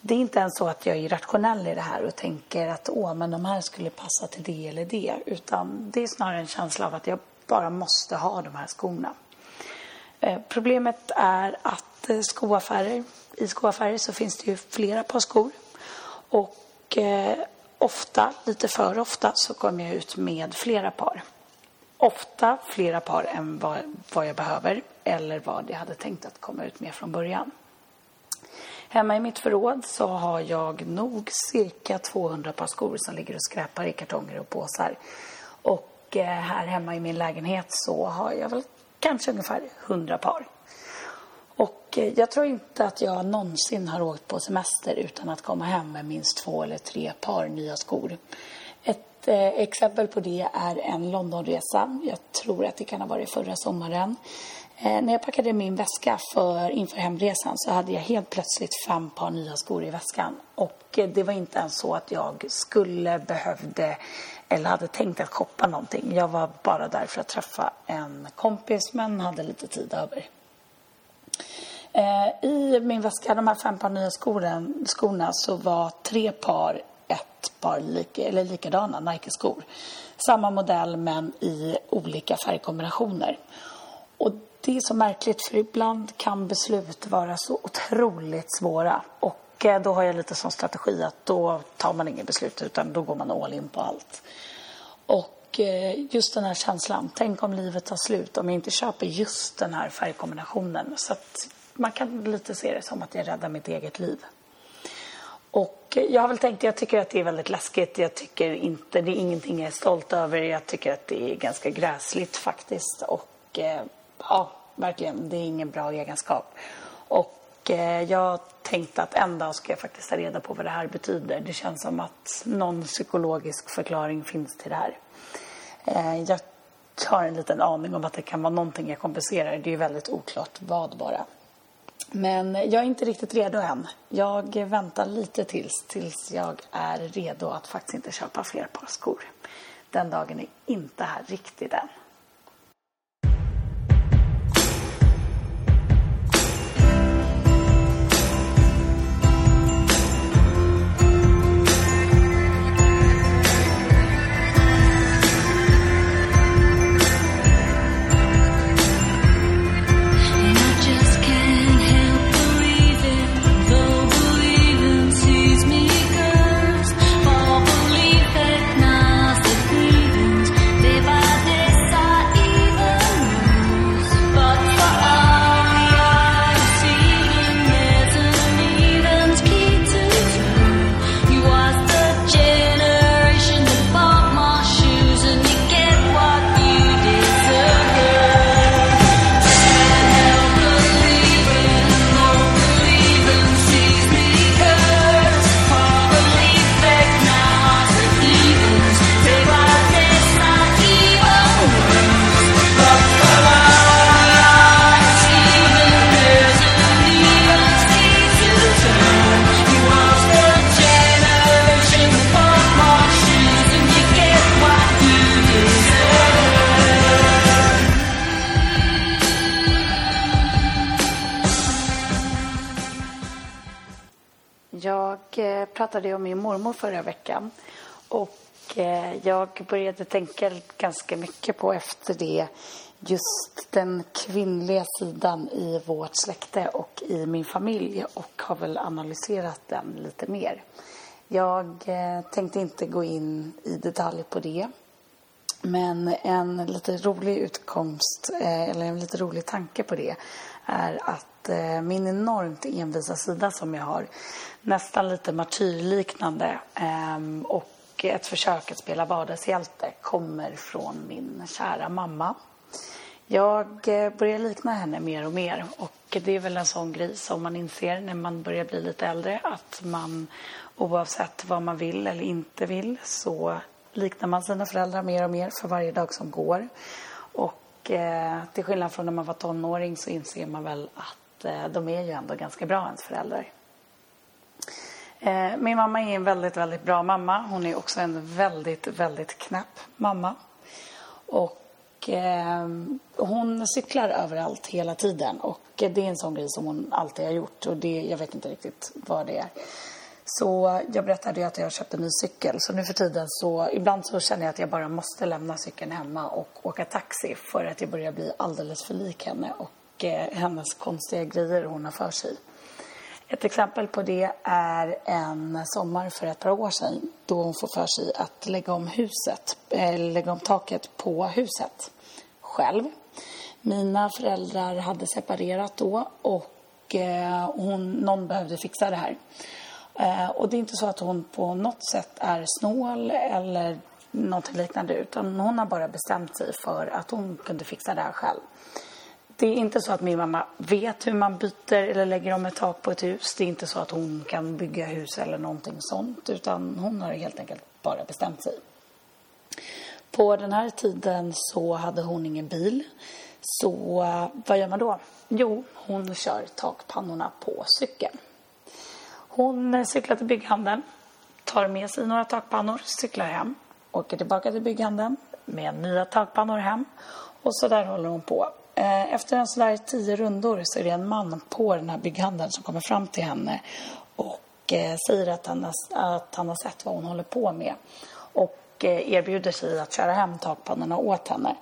Det 0.01 0.13
är 0.13 0.17
inte 0.17 0.39
ens 0.39 0.57
så 0.57 0.67
att 0.67 0.85
jag 0.85 0.97
är 0.97 1.09
rationell 1.09 1.67
i 1.67 1.75
det 1.75 1.81
här 1.81 2.03
och 2.03 2.15
tänker 2.15 2.67
att 2.67 2.89
åh, 2.89 3.13
men 3.13 3.31
de 3.31 3.45
här 3.45 3.61
skulle 3.61 3.89
passa 3.89 4.27
till 4.27 4.43
det 4.43 4.67
eller 4.67 4.85
det. 4.85 5.15
Utan 5.25 5.91
det 5.91 6.03
är 6.03 6.07
snarare 6.07 6.39
en 6.39 6.47
känsla 6.47 6.87
av 6.87 6.95
att 6.95 7.07
jag 7.07 7.19
bara 7.47 7.69
måste 7.69 8.15
ha 8.15 8.41
de 8.41 8.55
här 8.55 8.67
skorna. 8.67 9.13
Eh, 10.19 10.39
problemet 10.49 11.11
är 11.15 11.57
att 11.61 12.09
eh, 12.09 12.19
skoaffärer, 12.21 13.03
i 13.37 13.47
skoaffärer 13.47 13.97
så 13.97 14.13
finns 14.13 14.37
det 14.37 14.51
ju 14.51 14.57
flera 14.57 15.03
par 15.03 15.19
skor. 15.19 15.51
Och 16.29 16.97
eh, 16.97 17.37
ofta, 17.77 18.33
lite 18.43 18.67
för 18.67 18.99
ofta, 18.99 19.31
så 19.35 19.53
kommer 19.53 19.85
jag 19.85 19.93
ut 19.93 20.17
med 20.17 20.53
flera 20.53 20.91
par. 20.91 21.23
Ofta 22.01 22.57
flera 22.65 22.99
par 22.99 23.23
än 23.23 23.59
vad, 23.59 23.77
vad 24.13 24.27
jag 24.27 24.35
behöver 24.35 24.81
eller 25.03 25.39
vad 25.39 25.65
jag 25.69 25.77
hade 25.77 25.93
tänkt 25.93 26.25
att 26.25 26.41
komma 26.41 26.63
ut 26.63 26.79
med 26.79 26.93
från 26.93 27.11
början. 27.11 27.51
Hemma 28.89 29.15
i 29.15 29.19
mitt 29.19 29.39
förråd 29.39 29.85
så 29.85 30.07
har 30.07 30.39
jag 30.39 30.87
nog 30.87 31.29
cirka 31.51 31.99
200 31.99 32.51
par 32.51 32.67
skor 32.67 32.95
som 32.99 33.15
ligger 33.15 33.35
och 33.35 33.43
skräpar 33.43 33.85
i 33.85 33.93
kartonger 33.93 34.39
och 34.39 34.49
påsar. 34.49 34.97
Och 35.61 36.17
eh, 36.17 36.25
här 36.25 36.67
hemma 36.67 36.95
i 36.95 36.99
min 36.99 37.17
lägenhet 37.17 37.65
så 37.69 38.05
har 38.05 38.31
jag 38.31 38.49
väl 38.49 38.63
kanske 38.99 39.31
ungefär 39.31 39.61
100 39.87 40.17
par. 40.17 40.47
Och 41.55 41.97
eh, 41.97 42.13
jag 42.19 42.31
tror 42.31 42.45
inte 42.45 42.85
att 42.85 43.01
jag 43.01 43.25
någonsin 43.25 43.87
har 43.87 44.01
åkt 44.01 44.27
på 44.27 44.39
semester 44.39 44.95
utan 44.95 45.29
att 45.29 45.41
komma 45.41 45.65
hem 45.65 45.91
med 45.91 46.05
minst 46.05 46.37
två 46.37 46.63
eller 46.63 46.77
tre 46.77 47.13
par 47.21 47.47
nya 47.47 47.75
skor. 47.75 48.17
Ett 48.83 49.08
eh, 49.27 49.47
exempel 49.47 50.07
på 50.07 50.19
det 50.19 50.47
är 50.53 50.79
en 50.79 51.11
Londonresa. 51.11 51.99
Jag 52.03 52.17
tror 52.43 52.65
att 52.65 52.77
det 52.77 52.83
kan 52.83 53.01
ha 53.01 53.07
varit 53.07 53.29
förra 53.29 53.55
sommaren. 53.55 54.15
Eh, 54.77 55.01
när 55.01 55.13
jag 55.13 55.21
packade 55.21 55.53
min 55.53 55.75
väska 55.75 56.19
för, 56.33 56.69
inför 56.69 56.97
hemresan 56.97 57.53
så 57.55 57.71
hade 57.71 57.91
jag 57.91 58.01
helt 58.01 58.29
plötsligt 58.29 58.85
fem 58.87 59.09
par 59.09 59.31
nya 59.31 59.55
skor 59.55 59.83
i 59.83 59.89
väskan. 59.89 60.35
Och 60.55 60.83
eh, 60.97 61.09
det 61.09 61.23
var 61.23 61.33
inte 61.33 61.59
ens 61.59 61.77
så 61.77 61.95
att 61.95 62.11
jag 62.11 62.45
skulle, 62.49 63.19
behövde 63.19 63.97
eller 64.49 64.69
hade 64.69 64.87
tänkt 64.87 65.19
att 65.19 65.29
shoppa 65.29 65.67
någonting. 65.67 66.11
Jag 66.15 66.27
var 66.27 66.49
bara 66.63 66.87
där 66.87 67.05
för 67.05 67.21
att 67.21 67.27
träffa 67.27 67.73
en 67.85 68.27
kompis 68.35 68.93
men 68.93 69.19
hade 69.19 69.43
lite 69.43 69.67
tid 69.67 69.93
över. 69.93 70.25
Eh, 71.93 72.49
I 72.49 72.79
min 72.79 73.01
väska, 73.01 73.35
de 73.35 73.47
här 73.47 73.55
fem 73.55 73.77
par 73.77 73.89
nya 73.89 74.09
skorna, 74.85 75.29
så 75.33 75.55
var 75.55 75.91
tre 76.03 76.31
par 76.31 76.81
ett 77.09 77.51
par 77.59 77.79
lika, 77.79 78.23
eller 78.23 78.43
likadana 78.43 78.99
Nike-skor. 78.99 79.63
Samma 80.25 80.51
modell 80.51 80.97
men 80.97 81.33
i 81.39 81.77
olika 81.89 82.37
färgkombinationer. 82.37 83.39
Och 84.17 84.31
det 84.61 84.77
är 84.77 84.81
så 84.81 84.93
märkligt 84.93 85.41
för 85.47 85.57
ibland 85.57 86.17
kan 86.17 86.47
beslut 86.47 87.07
vara 87.07 87.35
så 87.37 87.59
otroligt 87.63 88.57
svåra. 88.59 89.01
Och 89.19 89.65
eh, 89.65 89.81
då 89.81 89.93
har 89.93 90.03
jag 90.03 90.15
lite 90.15 90.35
som 90.35 90.51
strategi 90.51 91.03
att 91.03 91.25
då 91.25 91.61
tar 91.77 91.93
man 91.93 92.07
inget 92.07 92.27
beslut 92.27 92.61
utan 92.61 92.93
då 92.93 93.01
går 93.01 93.15
man 93.15 93.31
all 93.31 93.53
in 93.53 93.67
på 93.69 93.81
allt. 93.81 94.21
Och 95.05 95.59
eh, 95.59 96.13
just 96.15 96.33
den 96.33 96.43
här 96.43 96.53
känslan, 96.53 97.09
tänk 97.15 97.43
om 97.43 97.53
livet 97.53 97.85
tar 97.85 97.97
slut 98.07 98.37
om 98.37 98.45
jag 98.45 98.53
inte 98.53 98.71
köper 98.71 99.05
just 99.05 99.57
den 99.57 99.73
här 99.73 99.89
färgkombinationen. 99.89 100.93
Så 100.97 101.13
att 101.13 101.49
man 101.73 101.91
kan 101.91 102.23
lite 102.23 102.55
se 102.55 102.73
det 102.73 102.81
som 102.81 103.01
att 103.01 103.15
jag 103.15 103.27
räddar 103.27 103.49
mitt 103.49 103.67
eget 103.67 103.99
liv. 103.99 104.25
Och 105.51 105.97
jag 106.09 106.21
har 106.21 106.27
väl 106.27 106.37
tänkt, 106.37 106.63
jag 106.63 106.75
tycker 106.75 106.99
att 106.99 107.09
det 107.09 107.19
är 107.19 107.23
väldigt 107.23 107.49
läskigt. 107.49 107.97
Jag 107.97 108.15
tycker 108.15 108.53
inte, 108.53 109.01
det 109.01 109.11
är 109.11 109.15
ingenting 109.15 109.59
jag 109.59 109.67
är 109.67 109.71
stolt 109.71 110.13
över. 110.13 110.37
Jag 110.37 110.65
tycker 110.65 110.93
att 110.93 111.07
det 111.07 111.31
är 111.31 111.35
ganska 111.35 111.69
gräsligt 111.69 112.37
faktiskt. 112.37 113.03
Och 113.07 113.59
eh, 113.59 113.81
ja, 114.17 114.51
verkligen, 114.75 115.29
det 115.29 115.37
är 115.37 115.43
ingen 115.43 115.69
bra 115.69 115.91
egenskap. 115.91 116.53
Och 117.07 117.71
eh, 117.71 118.01
jag 118.03 118.39
tänkte 118.61 119.01
att 119.01 119.13
en 119.13 119.37
dag 119.37 119.55
ska 119.55 119.71
jag 119.71 119.79
faktiskt 119.79 120.09
ta 120.09 120.17
reda 120.17 120.39
på 120.39 120.53
vad 120.53 120.65
det 120.65 120.69
här 120.69 120.87
betyder. 120.87 121.39
Det 121.39 121.53
känns 121.53 121.81
som 121.81 121.99
att 121.99 122.43
någon 122.45 122.83
psykologisk 122.83 123.69
förklaring 123.69 124.23
finns 124.23 124.57
till 124.57 124.69
det 124.69 124.75
här. 124.75 124.97
Eh, 125.85 126.23
jag 126.23 126.39
har 127.05 127.23
en 127.23 127.33
liten 127.33 127.61
aning 127.61 127.95
om 127.95 128.05
att 128.05 128.13
det 128.13 128.21
kan 128.21 128.41
vara 128.41 128.53
någonting 128.53 128.89
jag 128.89 128.99
kompenserar. 128.99 129.57
Det 129.57 129.73
är 129.73 129.77
väldigt 129.77 130.09
oklart 130.09 130.59
vad 130.59 130.97
bara. 130.97 131.25
Men 132.11 132.55
jag 132.55 132.73
är 132.73 132.83
inte 132.83 133.05
riktigt 133.05 133.33
redo 133.33 133.57
än. 133.57 133.87
Jag 134.09 134.55
väntar 134.55 135.05
lite 135.05 135.43
tills, 135.43 135.83
tills 135.87 136.31
jag 136.31 136.61
är 136.71 136.97
redo 136.97 137.49
att 137.49 137.67
faktiskt 137.67 137.93
inte 137.93 138.11
köpa 138.11 138.43
fler 138.43 138.67
par 138.73 138.87
skor. 138.87 139.23
Den 139.89 140.09
dagen 140.09 140.39
är 140.39 140.47
inte 140.65 141.03
här 141.03 141.23
riktigt 141.27 141.73
än. 141.73 141.87
Jag 229.23 229.65
började 229.69 230.05
tänka 230.05 230.51
ganska 230.77 231.17
mycket 231.17 231.57
på 231.57 231.73
efter 231.73 232.13
det 232.13 232.47
just 232.99 233.67
den 233.69 234.03
kvinnliga 234.13 234.85
sidan 234.99 235.49
i 235.49 235.81
vårt 235.85 236.15
släkte 236.15 236.67
och 236.67 237.03
i 237.07 237.25
min 237.25 237.45
familj 237.45 238.05
och 238.13 238.41
har 238.41 238.55
väl 238.55 238.77
analyserat 238.77 239.61
den 239.67 239.99
lite 240.03 240.31
mer. 240.31 240.63
Jag 241.27 241.65
eh, 241.85 242.21
tänkte 242.31 242.59
inte 242.59 242.85
gå 242.85 243.03
in 243.03 243.53
i 243.63 243.75
detalj 243.75 244.23
på 244.29 244.39
det. 244.39 244.67
Men 245.61 246.15
en 246.21 246.65
lite 246.65 246.97
rolig 246.97 247.37
utkomst, 247.37 248.29
eh, 248.41 248.69
eller 248.69 248.85
en 248.85 248.99
lite 248.99 249.17
rolig 249.17 249.45
tanke 249.45 249.83
på 249.83 249.95
det 249.95 250.15
är 250.65 250.99
att 251.01 251.49
eh, 251.49 251.81
min 251.81 252.07
enormt 252.07 252.65
envisa 252.65 253.15
sida 253.15 253.51
som 253.51 253.73
jag 253.73 253.83
har 253.83 254.07
nästan 254.61 255.09
lite 255.09 255.31
martyrliknande. 255.31 256.59
Ehm, 256.73 257.45
och 257.45 257.78
och 257.99 258.05
ett 258.05 258.27
försök 258.27 258.71
att 258.71 258.77
spela 258.77 259.05
vardagshjälte 259.05 259.93
kommer 260.01 260.55
från 260.55 261.07
min 261.07 261.43
kära 261.47 261.89
mamma. 261.89 262.35
Jag 263.27 263.87
eh, 263.87 264.13
börjar 264.13 264.39
likna 264.39 264.73
henne 264.73 264.99
mer 264.99 265.25
och 265.25 265.33
mer 265.33 265.65
och 265.77 266.17
det 266.23 266.35
är 266.35 266.39
väl 266.39 266.57
en 266.57 266.65
sån 266.65 266.91
grej 266.91 267.15
som 267.15 267.43
man 267.43 267.55
inser 267.55 268.01
när 268.01 268.13
man 268.13 268.41
börjar 268.41 268.65
bli 268.65 268.81
lite 268.81 269.07
äldre 269.07 269.39
att 269.43 269.81
man 269.83 270.27
oavsett 270.77 271.45
vad 271.45 271.61
man 271.61 271.77
vill 271.77 272.07
eller 272.07 272.23
inte 272.23 272.65
vill 272.65 272.97
så 273.03 273.57
liknar 273.93 274.27
man 274.27 274.43
sina 274.43 274.65
föräldrar 274.65 275.03
mer 275.03 275.23
och 275.23 275.31
mer 275.31 275.49
för 275.61 275.67
varje 275.67 275.91
dag 275.91 276.13
som 276.13 276.31
går. 276.31 276.69
Och 277.33 277.91
eh, 277.91 278.39
till 278.53 278.63
skillnad 278.63 278.91
från 278.91 279.05
när 279.05 279.13
man 279.13 279.25
var 279.25 279.33
tonåring 279.33 279.97
så 279.97 280.09
inser 280.09 280.45
man 280.45 280.63
väl 280.63 280.89
att 280.95 281.45
eh, 281.45 281.67
de 281.67 281.89
är 281.89 282.01
ju 282.01 282.11
ändå 282.11 282.35
ganska 282.35 282.65
bra 282.65 282.85
ens 282.85 283.03
föräldrar. 283.03 283.58
Eh, 285.19 285.57
min 285.57 285.77
mamma 285.77 286.01
är 286.01 286.15
en 286.15 286.23
väldigt, 286.23 286.57
väldigt 286.57 286.83
bra 286.83 287.03
mamma. 287.03 287.41
Hon 287.41 287.65
är 287.65 287.77
också 287.77 287.99
en 287.99 288.35
väldigt, 288.35 288.87
väldigt 288.87 289.37
knäpp 289.37 289.79
mamma. 289.95 290.35
Och 291.25 292.09
eh, 292.09 292.67
hon 293.15 293.67
cyklar 293.67 294.09
överallt 294.09 294.67
hela 294.67 294.95
tiden. 294.95 295.39
Och 295.39 295.59
det 295.75 295.97
är 295.97 295.99
en 295.99 296.17
sån 296.17 296.33
grej 296.33 296.45
som 296.49 296.65
hon 296.65 296.87
alltid 296.91 297.25
har 297.25 297.31
gjort. 297.31 297.65
Och 297.65 297.77
det, 297.77 298.01
jag 298.01 298.17
vet 298.17 298.35
inte 298.35 298.49
riktigt 298.49 298.91
vad 298.95 299.27
det 299.27 299.37
är. 299.37 299.49
Så 300.25 300.81
jag 300.93 301.05
berättade 301.05 301.39
ju 301.39 301.45
att 301.45 301.57
jag 301.57 301.71
köpte 301.71 301.97
en 301.97 302.03
ny 302.03 302.09
cykel. 302.21 302.55
Så 302.59 302.73
nu 302.73 302.83
för 302.83 302.93
tiden 302.93 303.25
så 303.27 303.69
ibland 303.73 304.05
så 304.05 304.19
känner 304.19 304.43
jag 304.45 304.49
att 304.49 304.59
jag 304.59 304.69
bara 304.69 304.89
måste 304.89 305.25
lämna 305.25 305.57
cykeln 305.57 305.91
hemma 305.91 306.27
och 306.27 306.49
åka 306.61 306.85
taxi. 306.85 307.35
För 307.35 307.65
att 307.65 307.81
jag 307.81 307.89
börjar 307.89 308.11
bli 308.11 308.31
alldeles 308.37 308.83
för 308.83 308.93
lik 308.93 309.25
henne 309.25 309.53
och 309.57 310.05
eh, 310.05 310.31
hennes 310.31 310.73
konstiga 310.73 311.23
grejer 311.23 311.63
hon 311.63 311.85
har 311.85 311.91
för 311.91 312.11
sig. 312.11 312.35
Ett 313.31 313.45
exempel 313.45 313.87
på 313.87 314.01
det 314.01 314.31
är 314.43 314.97
en 315.05 315.61
sommar 315.65 316.09
för 316.09 316.27
ett 316.27 316.39
par 316.39 316.49
år 316.49 316.69
sedan 316.69 317.11
då 317.25 317.43
hon 317.43 317.53
får 317.53 317.67
för 317.67 317.87
sig 317.87 318.13
att 318.15 318.47
lägga 318.47 318.73
om 318.73 318.87
huset, 318.87 319.57
eller 319.69 320.11
lägga 320.11 320.31
om 320.31 320.39
taket 320.39 320.97
på 320.97 321.25
huset 321.25 321.91
själv. 322.41 322.83
Mina 323.61 324.09
föräldrar 324.09 324.75
hade 324.75 325.07
separerat 325.07 325.77
då 325.77 326.09
och 326.21 326.95
eh, 326.95 327.51
hon, 327.55 327.91
någon 327.91 328.27
behövde 328.27 328.57
fixa 328.57 328.89
det 328.89 328.95
här. 328.95 329.17
Eh, 329.93 330.29
och 330.29 330.49
det 330.49 330.57
är 330.57 330.59
inte 330.59 330.75
så 330.75 330.85
att 330.85 330.99
hon 330.99 331.23
på 331.23 331.53
något 331.53 331.89
sätt 331.91 332.11
är 332.17 332.45
snål 332.59 333.11
eller 333.11 333.79
något 334.11 334.53
liknande 334.53 334.93
utan 334.93 335.39
hon 335.39 335.59
har 335.59 335.65
bara 335.65 335.87
bestämt 335.87 336.37
sig 336.37 336.53
för 336.53 336.87
att 336.87 337.11
hon 337.11 337.37
kunde 337.45 337.65
fixa 337.65 337.93
det 337.95 338.01
här 338.01 338.11
själv. 338.11 338.39
Det 339.39 339.47
är 339.47 339.53
inte 339.53 339.81
så 339.81 339.91
att 339.91 340.01
min 340.01 340.17
mamma 340.17 340.45
vet 340.57 341.07
hur 341.07 341.13
man 341.13 341.37
byter 341.37 341.73
eller 341.73 342.05
lägger 342.05 342.33
om 342.33 342.45
ett 342.45 342.55
tak 342.55 342.81
på 342.81 342.91
ett 342.91 343.03
hus. 343.03 343.35
Det 343.37 343.43
är 343.43 343.47
inte 343.47 343.67
så 343.67 343.79
att 343.79 343.91
hon 343.91 344.25
kan 344.29 344.57
bygga 344.57 344.85
hus 344.85 345.17
eller 345.17 345.37
någonting 345.37 345.75
sånt. 345.79 346.29
Utan 346.29 346.79
hon 346.79 347.01
har 347.01 347.13
helt 347.13 347.39
enkelt 347.39 347.63
bara 347.81 348.03
bestämt 348.03 348.43
sig. 348.43 348.53
På 350.11 350.35
den 350.35 350.53
här 350.53 350.69
tiden 350.69 351.31
så 351.35 351.73
hade 351.73 352.01
hon 352.01 352.25
ingen 352.25 352.47
bil. 352.47 352.83
Så 353.41 354.03
eh, 354.03 354.27
vad 354.45 354.59
gör 354.59 354.67
man 354.67 354.79
då? 354.79 354.99
Jo, 355.27 355.63
hon 355.73 356.15
kör 356.15 356.45
takpannorna 356.55 357.31
på 357.39 357.63
cykeln. 357.79 358.17
Hon 359.11 359.85
cyklar 359.85 360.15
till 360.15 360.25
bygghandeln, 360.25 360.81
tar 361.43 361.67
med 361.67 361.89
sig 361.89 362.07
några 362.07 362.25
takpannor, 362.25 362.81
cyklar 362.83 363.25
hem, 363.25 363.55
åker 363.91 364.17
tillbaka 364.17 364.51
till 364.51 364.61
bygghandeln 364.61 365.17
med 365.45 365.75
nya 365.81 366.05
takpannor 366.05 366.57
hem 366.57 366.85
och 367.43 367.55
så 367.55 367.67
där 367.67 367.85
håller 367.85 368.09
hon 368.09 368.21
på. 368.21 368.49
Eh, 368.79 369.13
efter 369.13 369.37
en 369.37 369.47
sådär 369.47 369.77
tio 369.77 370.15
rundor 370.15 370.61
så 370.63 370.79
är 370.79 370.83
det 370.83 370.89
en 370.89 371.07
man 371.07 371.41
på 371.49 371.75
den 371.75 371.89
här 371.89 371.97
bygghandeln 371.97 372.51
som 372.51 372.63
kommer 372.63 372.81
fram 372.81 373.07
till 373.07 373.23
henne 373.23 373.61
och 374.15 374.73
eh, 374.73 374.95
säger 375.07 375.27
att 375.27 375.47
han, 375.47 375.63
har, 375.63 375.73
att 376.15 376.35
han 376.35 376.49
har 376.49 376.55
sett 376.55 376.85
vad 376.85 376.95
hon 376.95 377.05
håller 377.05 377.23
på 377.23 377.51
med 377.51 377.73
och 378.33 378.59
eh, 378.79 379.13
erbjuder 379.13 379.51
sig 379.51 379.79
att 379.79 379.93
köra 379.93 380.13
hem 380.13 380.37
takpannorna 380.37 380.97
åt 380.97 381.27
henne. 381.27 381.55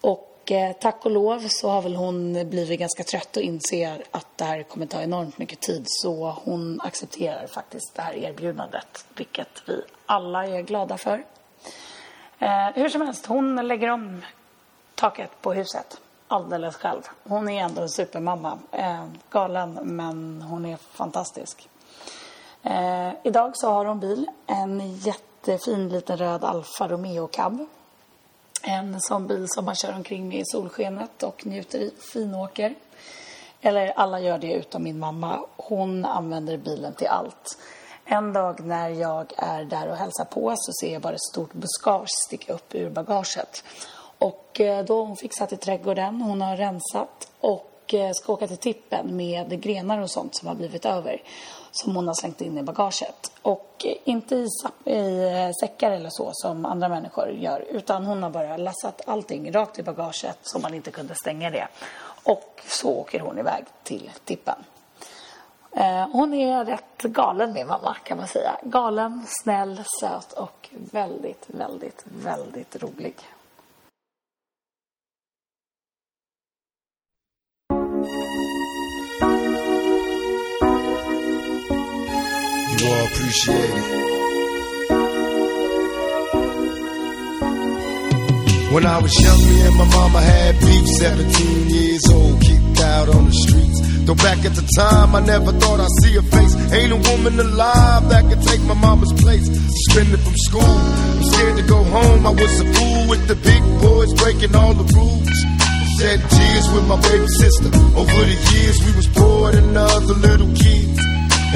Och 0.00 0.52
tack 0.80 1.04
och 1.04 1.10
lov 1.10 1.48
så 1.48 1.68
har 1.68 1.82
väl 1.82 1.96
hon 1.96 2.48
blivit 2.50 2.80
ganska 2.80 3.04
trött 3.04 3.36
och 3.36 3.42
inser 3.42 4.04
att 4.10 4.26
det 4.36 4.44
här 4.44 4.62
kommer 4.62 4.86
ta 4.86 5.02
enormt 5.02 5.38
mycket 5.38 5.60
tid 5.60 5.84
så 5.86 6.30
hon 6.44 6.80
accepterar 6.80 7.46
faktiskt 7.46 7.94
det 7.94 8.02
här 8.02 8.14
erbjudandet 8.14 9.06
vilket 9.16 9.62
vi 9.66 9.82
alla 10.06 10.46
är 10.46 10.62
glada 10.62 10.98
för. 10.98 11.24
hur 12.74 12.88
som 12.88 13.00
helst, 13.00 13.26
hon 13.26 13.68
lägger 13.68 13.90
om 13.90 14.22
taket 14.94 15.30
på 15.42 15.52
huset 15.52 16.00
alldeles 16.28 16.76
själv. 16.76 17.02
Hon 17.22 17.48
är 17.48 17.62
ändå 17.62 17.82
en 17.82 17.88
supermamma. 17.88 18.58
Eh, 18.72 19.04
galen, 19.30 19.78
men 19.82 20.42
hon 20.42 20.66
är 20.66 20.76
fantastisk. 20.76 21.68
Eh, 22.62 23.10
idag 23.22 23.50
så 23.54 23.70
har 23.70 23.84
hon 23.84 24.00
bil. 24.00 24.26
En 24.46 24.96
jättefin 24.96 25.88
liten 25.88 26.16
röd 26.16 26.44
Alfa 26.44 26.88
Romeo 26.88 27.26
Cab. 27.26 27.66
En 28.62 29.00
sån 29.00 29.26
bil 29.26 29.46
som 29.48 29.64
man 29.64 29.74
kör 29.74 29.94
omkring 29.94 30.28
med 30.28 30.38
i 30.38 30.44
solskenet 30.44 31.22
och 31.22 31.46
njuter 31.46 31.78
i. 31.78 31.90
Finåker. 32.12 32.74
Eller 33.60 33.92
alla 33.96 34.20
gör 34.20 34.38
det 34.38 34.52
utom 34.52 34.82
min 34.82 34.98
mamma. 34.98 35.40
Hon 35.56 36.04
använder 36.04 36.56
bilen 36.56 36.94
till 36.94 37.06
allt. 37.06 37.58
En 38.04 38.32
dag 38.32 38.60
när 38.60 38.88
jag 38.88 39.32
är 39.36 39.64
där 39.64 39.88
och 39.88 39.96
hälsar 39.96 40.24
på 40.24 40.54
så 40.56 40.72
ser 40.80 40.92
jag 40.92 41.02
bara 41.02 41.14
ett 41.14 41.32
stort 41.32 41.52
buskage 41.52 42.08
sticka 42.26 42.52
upp 42.52 42.74
ur 42.74 42.90
bagaget. 42.90 43.64
Och 44.18 44.60
eh, 44.60 44.84
då 44.84 44.98
har 44.98 45.06
hon 45.06 45.16
fixat 45.16 45.52
i 45.52 45.56
trädgården. 45.56 46.20
Hon 46.20 46.40
har 46.40 46.56
rensat 46.56 47.30
och 47.40 47.94
eh, 47.94 48.10
ska 48.12 48.32
åka 48.32 48.46
till 48.46 48.56
tippen 48.56 49.16
med 49.16 49.60
grenar 49.62 49.98
och 49.98 50.10
sånt 50.10 50.36
som 50.36 50.48
har 50.48 50.54
blivit 50.54 50.84
över. 50.84 51.22
Som 51.70 51.96
hon 51.96 52.06
har 52.06 52.14
slängt 52.14 52.40
in 52.40 52.58
i 52.58 52.62
bagaget. 52.62 53.32
Och 53.42 53.84
eh, 53.84 53.94
inte 54.04 54.34
i, 54.34 54.48
i 54.90 55.52
säckar 55.60 55.90
eller 55.90 56.10
så 56.10 56.30
som 56.32 56.66
andra 56.66 56.88
människor 56.88 57.30
gör. 57.30 57.64
Utan 57.70 58.06
hon 58.06 58.22
har 58.22 58.30
bara 58.30 58.56
lassat 58.56 59.00
allting 59.06 59.52
rakt 59.52 59.78
i 59.78 59.82
bagaget 59.82 60.38
så 60.42 60.58
man 60.58 60.74
inte 60.74 60.90
kunde 60.90 61.14
stänga 61.14 61.50
det. 61.50 61.68
Och 62.22 62.60
så 62.66 62.88
åker 62.88 63.20
hon 63.20 63.38
iväg 63.38 63.64
till 63.82 64.10
tippen. 64.24 64.64
Hon 66.12 66.34
är 66.34 66.64
rätt 66.64 67.02
galen 67.02 67.52
min 67.52 67.66
mamma 67.66 67.96
kan 68.04 68.18
man 68.18 68.28
säga. 68.28 68.56
Galen, 68.62 69.24
snäll, 69.28 69.82
söt 70.00 70.32
och 70.32 70.68
väldigt, 70.72 71.44
väldigt, 71.46 72.04
väldigt 72.22 72.82
rolig. 72.82 73.14
You 82.86 82.92
all 82.92 83.06
appreciate 83.06 83.74
it. 83.74 83.86
When 88.70 88.86
I 88.86 88.98
was 89.02 89.12
young, 89.18 89.40
me 89.48 89.60
and 89.66 89.76
my 89.76 89.88
mama 89.90 90.20
had 90.22 90.60
beef, 90.60 90.86
17 90.86 91.68
years 91.68 92.04
old, 92.12 92.40
kicked 92.40 92.80
out 92.80 93.08
on 93.08 93.26
the 93.26 93.32
streets. 93.32 93.80
Though 94.06 94.14
back 94.14 94.44
at 94.44 94.54
the 94.54 94.62
time, 94.78 95.16
I 95.16 95.20
never 95.20 95.50
thought 95.50 95.80
I'd 95.80 95.90
see 96.02 96.14
her 96.14 96.22
face. 96.22 96.54
Ain't 96.72 96.92
a 96.92 97.00
woman 97.10 97.40
alive 97.40 98.08
that 98.08 98.22
could 98.30 98.42
take 98.42 98.60
my 98.62 98.74
mama's 98.74 99.12
place. 99.14 99.46
Suspended 99.50 100.20
from 100.20 100.36
school, 100.36 100.62
I'm 100.62 101.24
scared 101.24 101.56
to 101.56 101.64
go 101.66 101.82
home. 101.82 102.24
I 102.24 102.30
was 102.30 102.60
a 102.60 102.66
fool 102.72 103.08
with 103.08 103.26
the 103.26 103.34
big 103.34 103.62
boys 103.82 104.14
breaking 104.14 104.54
all 104.54 104.74
the 104.74 104.86
rules. 104.94 105.38
Shed 105.98 106.22
tears 106.30 106.66
with 106.70 106.86
my 106.86 107.00
baby 107.02 107.26
sister. 107.42 107.66
Over 107.98 108.22
the 108.30 108.38
years, 108.54 108.78
we 108.86 108.92
was 108.94 109.08
poor 109.08 109.50
than 109.50 109.76
other 109.76 110.14
little 110.14 110.54
kids. 110.54 110.95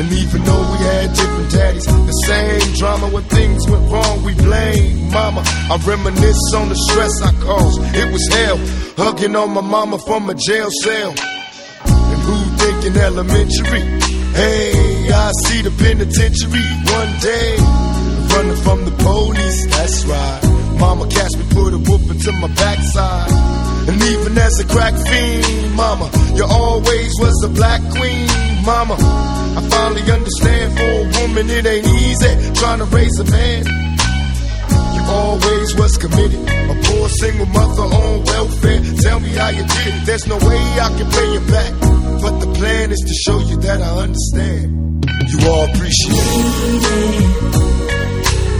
And 0.00 0.10
even 0.12 0.42
though 0.44 0.64
we 0.72 0.78
had 0.78 1.12
different 1.12 1.50
daddies, 1.52 1.84
the 1.84 2.16
same 2.24 2.72
drama 2.80 3.08
when 3.08 3.22
things 3.24 3.68
went 3.68 3.84
wrong, 3.92 4.24
we 4.24 4.32
blame 4.32 5.12
mama. 5.12 5.42
I 5.44 5.76
reminisce 5.84 6.54
on 6.56 6.70
the 6.70 6.78
stress 6.88 7.20
I 7.20 7.32
caused. 7.44 7.78
It 7.94 8.10
was 8.10 8.26
hell, 8.32 8.56
hugging 8.96 9.36
on 9.36 9.50
my 9.52 9.60
mama 9.60 9.98
from 9.98 10.30
a 10.30 10.34
jail 10.34 10.70
cell. 10.82 11.12
And 11.84 12.20
who 12.24 12.36
thinking 12.56 12.96
elementary? 12.96 13.84
Hey, 14.32 15.12
I 15.12 15.32
see 15.44 15.60
the 15.68 15.72
penitentiary 15.76 16.64
one 16.96 17.12
day. 17.20 17.60
Running 18.32 18.60
from 18.64 18.84
the 18.88 18.94
police, 19.04 19.66
that's 19.68 20.04
right. 20.06 20.40
Mama 20.80 21.08
catch 21.08 21.36
me, 21.36 21.44
put 21.52 21.74
a 21.74 21.78
whoop 21.78 22.08
into 22.08 22.32
my 22.40 22.48
backside. 22.56 23.32
And 23.84 24.00
even 24.00 24.38
as 24.38 24.60
a 24.60 24.66
crack 24.66 24.94
fiend, 24.94 25.76
mama, 25.76 26.08
you 26.34 26.44
always 26.48 27.12
was 27.20 27.36
the 27.44 27.52
black 27.52 27.82
queen, 27.92 28.28
mama. 28.64 28.96
I 28.99 29.61
finally 29.68 30.03
understand 30.11 30.77
for 30.77 30.85
a 30.85 31.05
woman 31.20 31.51
it 31.51 31.66
ain't 31.66 31.87
easy 31.87 32.53
trying 32.55 32.79
to 32.79 32.85
raise 32.87 33.18
a 33.18 33.25
man. 33.25 33.64
You 34.94 35.03
always 35.11 35.75
was 35.77 35.96
committed, 35.96 36.40
a 36.70 36.75
poor 36.85 37.09
single 37.09 37.46
mother 37.46 37.83
on 37.83 38.25
welfare. 38.25 38.81
Tell 39.03 39.20
me 39.20 39.31
how 39.31 39.49
you 39.49 39.64
did 39.66 39.94
it. 39.94 40.07
There's 40.07 40.27
no 40.27 40.37
way 40.37 40.61
I 40.81 40.88
can 40.96 41.09
pay 41.11 41.33
you 41.35 41.40
back, 41.51 41.73
but 42.23 42.38
the 42.40 42.53
plan 42.59 42.90
is 42.92 43.01
to 43.01 43.14
show 43.25 43.38
you 43.40 43.57
that 43.66 43.81
I 43.83 43.90
understand. 44.07 45.05
You 45.31 45.38
all 45.51 45.64
appreciate 45.64 46.14
it. 46.14 46.20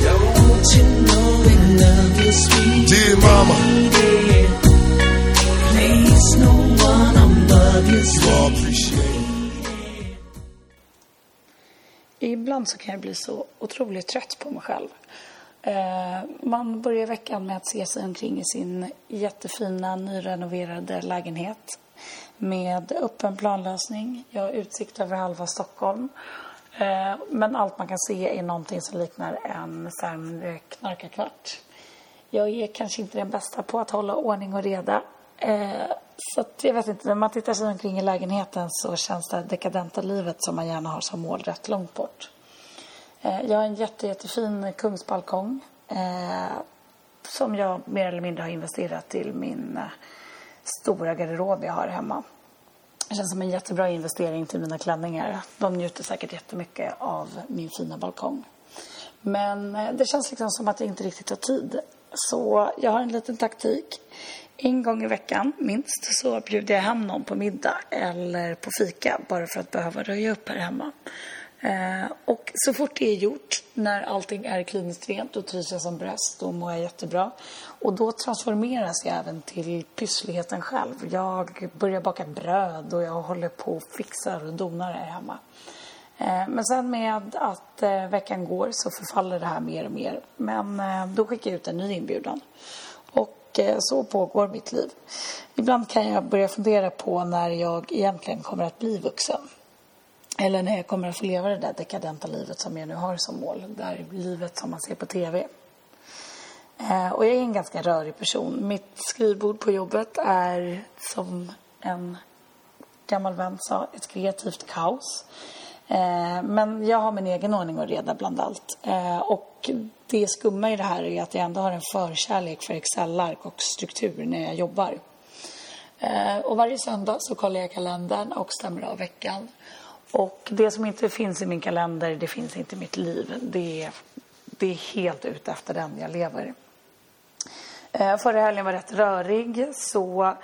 Don't 0.05 0.67
you 0.75 0.85
know 1.07 1.43
that 1.47 1.63
love 1.81 2.21
is 2.27 2.39
sweet? 2.47 2.89
Dear 2.89 3.17
mama, 3.17 3.57
Place 5.71 6.35
no 6.37 6.53
one 6.85 7.17
above 7.17 7.87
you. 7.89 7.99
you 7.99 8.31
all 8.31 8.47
appreciate 8.49 8.99
it. 8.99 9.10
Ibland 12.22 12.68
så 12.68 12.78
kan 12.78 12.92
jag 12.92 13.00
bli 13.00 13.14
så 13.14 13.44
otroligt 13.59 14.09
trött 14.09 14.37
på 14.38 14.50
mig 14.50 14.62
själv. 14.62 14.88
Eh, 15.62 16.30
man 16.42 16.80
börjar 16.80 17.06
veckan 17.06 17.46
med 17.46 17.56
att 17.56 17.66
se 17.66 17.87
sig 17.87 18.04
omkring 18.04 18.40
i 18.40 18.44
sin 18.44 18.92
jättefina 19.09 19.96
nyrenoverade 19.96 21.02
lägenhet 21.02 21.78
med 22.37 22.92
öppen 22.92 23.37
planlösning. 23.37 24.24
Jag 24.30 24.42
har 24.42 24.50
utsikt 24.50 25.00
över 25.00 25.16
halva 25.16 25.46
Stockholm. 25.46 26.09
Eh, 26.78 27.16
men 27.30 27.56
allt 27.56 27.78
man 27.78 27.88
kan 27.88 27.98
se 27.98 28.38
är 28.38 28.42
någonting 28.42 28.80
som 28.80 28.98
liknar 28.98 29.38
en 29.44 29.90
sämre 30.00 30.59
knarkarkvart. 30.59 31.61
Jag 32.30 32.48
är 32.48 32.66
kanske 32.66 33.02
inte 33.02 33.18
den 33.18 33.30
bästa 33.30 33.62
på 33.62 33.80
att 33.80 33.90
hålla 33.90 34.14
ordning 34.14 34.54
och 34.54 34.62
reda. 34.62 35.02
Eh, 35.40 35.92
så 36.16 36.40
att, 36.40 36.64
jag 36.64 36.74
vet 36.74 36.88
inte, 36.88 37.09
när 37.09 37.14
man 37.14 37.31
tittar 37.31 37.55
sig 37.55 37.66
omkring 37.66 37.98
i 37.98 38.03
lägenheten 38.03 38.66
så 38.70 38.96
känns 38.96 39.29
det 39.29 39.42
dekadenta 39.42 40.03
livet 40.03 40.37
som 40.38 40.57
man 40.57 40.66
gärna 40.66 40.88
har 40.88 41.00
som 41.00 41.20
mål 41.20 41.40
rätt 41.40 41.68
långt 41.68 41.94
bort. 41.94 42.31
Eh, 43.22 43.40
jag 43.42 43.59
har 43.59 43.64
en 43.64 43.74
jätte, 43.74 44.07
jättefin 44.07 44.72
kungsbalkong. 44.76 45.61
Eh, 45.88 46.59
som 47.22 47.55
jag 47.55 47.81
mer 47.85 48.07
eller 48.07 48.20
mindre 48.20 48.42
har 48.42 48.50
investerat 48.50 49.09
till 49.09 49.33
min 49.33 49.76
eh, 49.76 49.83
stora 50.83 51.14
garderob 51.14 51.64
jag 51.64 51.72
har 51.72 51.88
hemma. 51.88 52.22
Det 53.09 53.14
känns 53.14 53.31
som 53.31 53.42
en 53.42 53.50
jättebra 53.50 53.88
investering 53.88 54.46
till 54.46 54.61
mina 54.61 54.79
klänningar. 54.79 55.40
De 55.59 55.74
njuter 55.74 56.05
säkert 56.05 56.33
jättemycket 56.33 56.94
av 56.98 57.29
min 57.46 57.70
fina 57.70 57.98
balkong. 57.98 58.44
Men 59.20 59.76
eh, 59.76 59.92
det 59.92 60.07
känns 60.07 60.31
liksom 60.31 60.50
som 60.50 60.68
att 60.68 60.81
jag 60.81 60.88
inte 60.88 61.05
riktigt 61.05 61.31
har 61.31 61.37
tid. 61.37 61.81
Så 62.12 62.73
jag 62.79 62.90
har 62.90 63.01
en 63.01 63.12
liten 63.12 63.37
taktik. 63.37 64.01
En 64.57 64.83
gång 64.83 65.05
i 65.05 65.07
veckan, 65.07 65.53
minst, 65.59 66.20
så 66.20 66.40
bjuder 66.40 66.75
jag 66.75 66.83
hem 66.83 67.07
någon 67.07 67.25
på 67.25 67.35
middag 67.35 67.79
eller 67.90 68.55
på 68.55 68.70
fika 68.79 69.20
bara 69.29 69.46
för 69.46 69.61
att 69.61 69.70
behöva 69.70 70.03
röja 70.03 70.33
upp 70.33 70.49
här 70.49 70.57
hemma. 70.57 70.92
Eh, 71.61 72.12
och 72.25 72.53
så 72.55 72.75
fort 72.75 72.99
det 72.99 73.09
är 73.09 73.16
gjort, 73.16 73.62
när 73.75 74.03
allting 74.03 74.44
är 74.44 74.62
kliniskt 74.62 75.09
rent, 75.09 75.33
då 75.33 75.42
trivs 75.42 75.73
jag 75.73 75.83
som 75.83 75.99
bäst. 75.99 76.40
Då 76.40 76.53
mår 76.53 76.73
jag 76.73 76.81
jättebra. 76.81 77.31
Och 77.61 77.92
då 77.92 78.12
transformeras 78.12 79.05
jag 79.05 79.16
även 79.16 79.42
till 79.42 79.85
pyssligheten 79.94 80.61
själv. 80.61 80.94
Jag 81.11 81.70
börjar 81.79 82.01
baka 82.01 82.25
bröd 82.25 82.94
och 82.94 83.03
jag 83.03 83.23
håller 83.23 83.49
på 83.49 83.77
och 83.77 83.83
fixar 83.96 84.46
och 84.46 84.55
donar 84.55 84.92
här 84.92 85.07
hemma. 85.07 85.38
Eh, 86.20 86.48
men 86.48 86.64
sen 86.64 86.90
med 86.90 87.37
att 87.37 87.83
eh, 87.83 88.09
veckan 88.09 88.44
går 88.44 88.68
så 88.72 88.90
förfaller 88.90 89.40
det 89.40 89.46
här 89.46 89.61
mer 89.61 89.85
och 89.85 89.92
mer. 89.92 90.20
Men 90.37 90.80
eh, 90.80 91.06
då 91.06 91.26
skickar 91.26 91.50
jag 91.50 91.56
ut 91.56 91.68
en 91.68 91.76
ny 91.76 91.92
inbjudan. 91.92 92.40
Och 93.12 93.37
så 93.78 94.04
pågår 94.04 94.48
mitt 94.48 94.72
liv. 94.72 94.90
Ibland 95.54 95.88
kan 95.88 96.09
jag 96.09 96.24
börja 96.24 96.48
fundera 96.48 96.90
på 96.90 97.24
när 97.24 97.50
jag 97.50 97.92
egentligen 97.92 98.42
kommer 98.42 98.64
att 98.64 98.78
bli 98.78 98.98
vuxen. 98.98 99.40
Eller 100.38 100.62
när 100.62 100.76
jag 100.76 100.87
kommer 100.87 101.09
att 101.09 101.18
få 101.18 101.24
leva 101.24 101.48
det 101.48 101.59
där 101.59 101.72
dekadenta 101.76 102.28
livet 102.28 102.61
som 102.61 102.76
jag 102.76 102.88
nu 102.88 102.94
har 102.94 103.16
som 103.18 103.40
mål. 103.40 103.64
Det 103.76 103.85
här 103.85 104.04
livet 104.11 104.59
som 104.59 104.70
man 104.70 104.80
ser 104.80 104.94
på 104.94 105.06
TV. 105.06 105.46
Och 107.12 107.26
jag 107.26 107.35
är 107.35 107.40
en 107.40 107.52
ganska 107.52 107.83
rörig 107.83 108.18
person. 108.18 108.68
Mitt 108.68 108.92
skrivbord 108.94 109.61
på 109.61 109.70
jobbet 109.70 110.18
är 110.18 110.85
som 111.14 111.52
en 111.80 112.16
gammal 113.06 113.35
vän 113.35 113.56
sa, 113.61 113.88
ett 113.92 114.06
kreativt 114.06 114.66
kaos. 114.66 115.24
Eh, 115.90 116.42
men 116.42 116.87
jag 116.87 116.98
har 116.98 117.12
min 117.12 117.26
egen 117.26 117.55
ordning 117.55 117.79
och 117.79 117.88
reda 117.88 118.14
bland 118.14 118.40
allt. 118.40 118.79
Eh, 118.83 119.18
och 119.18 119.70
det 120.07 120.31
skumma 120.31 120.70
i 120.70 120.76
det 120.76 120.83
här 120.83 121.03
är 121.03 121.22
att 121.22 121.35
jag 121.35 121.44
ändå 121.44 121.61
har 121.61 121.72
en 121.72 121.81
förkärlek 121.92 122.62
för 122.62 122.74
Excel-ark 122.74 123.46
och 123.46 123.62
struktur 123.62 124.24
när 124.24 124.42
jag 124.44 124.55
jobbar. 124.55 124.98
Eh, 125.98 126.38
och 126.38 126.57
varje 126.57 126.79
söndag 126.79 127.16
så 127.20 127.35
kollar 127.35 127.61
jag 127.61 127.72
kalendern 127.72 128.33
och 128.33 128.53
stämmer 128.53 128.83
av 128.83 128.98
veckan. 128.98 129.48
Och 130.12 130.48
det 130.50 130.70
som 130.70 130.87
inte 130.87 131.09
finns 131.09 131.42
i 131.42 131.46
min 131.46 131.61
kalender, 131.61 132.16
det 132.16 132.26
finns 132.26 132.57
inte 132.57 132.76
i 132.76 132.79
mitt 132.79 132.96
liv. 132.96 133.35
Det 133.42 133.83
är, 133.83 133.90
det 134.44 134.66
är 134.66 134.94
helt 134.94 135.24
ute 135.24 135.50
efter 135.50 135.74
den 135.74 135.98
jag 136.00 136.11
lever. 136.11 136.55
Förra 137.92 138.40
helgen 138.40 138.64
var 138.64 138.72
rätt 138.72 138.92
rörig 138.92 139.68
så 139.74 140.35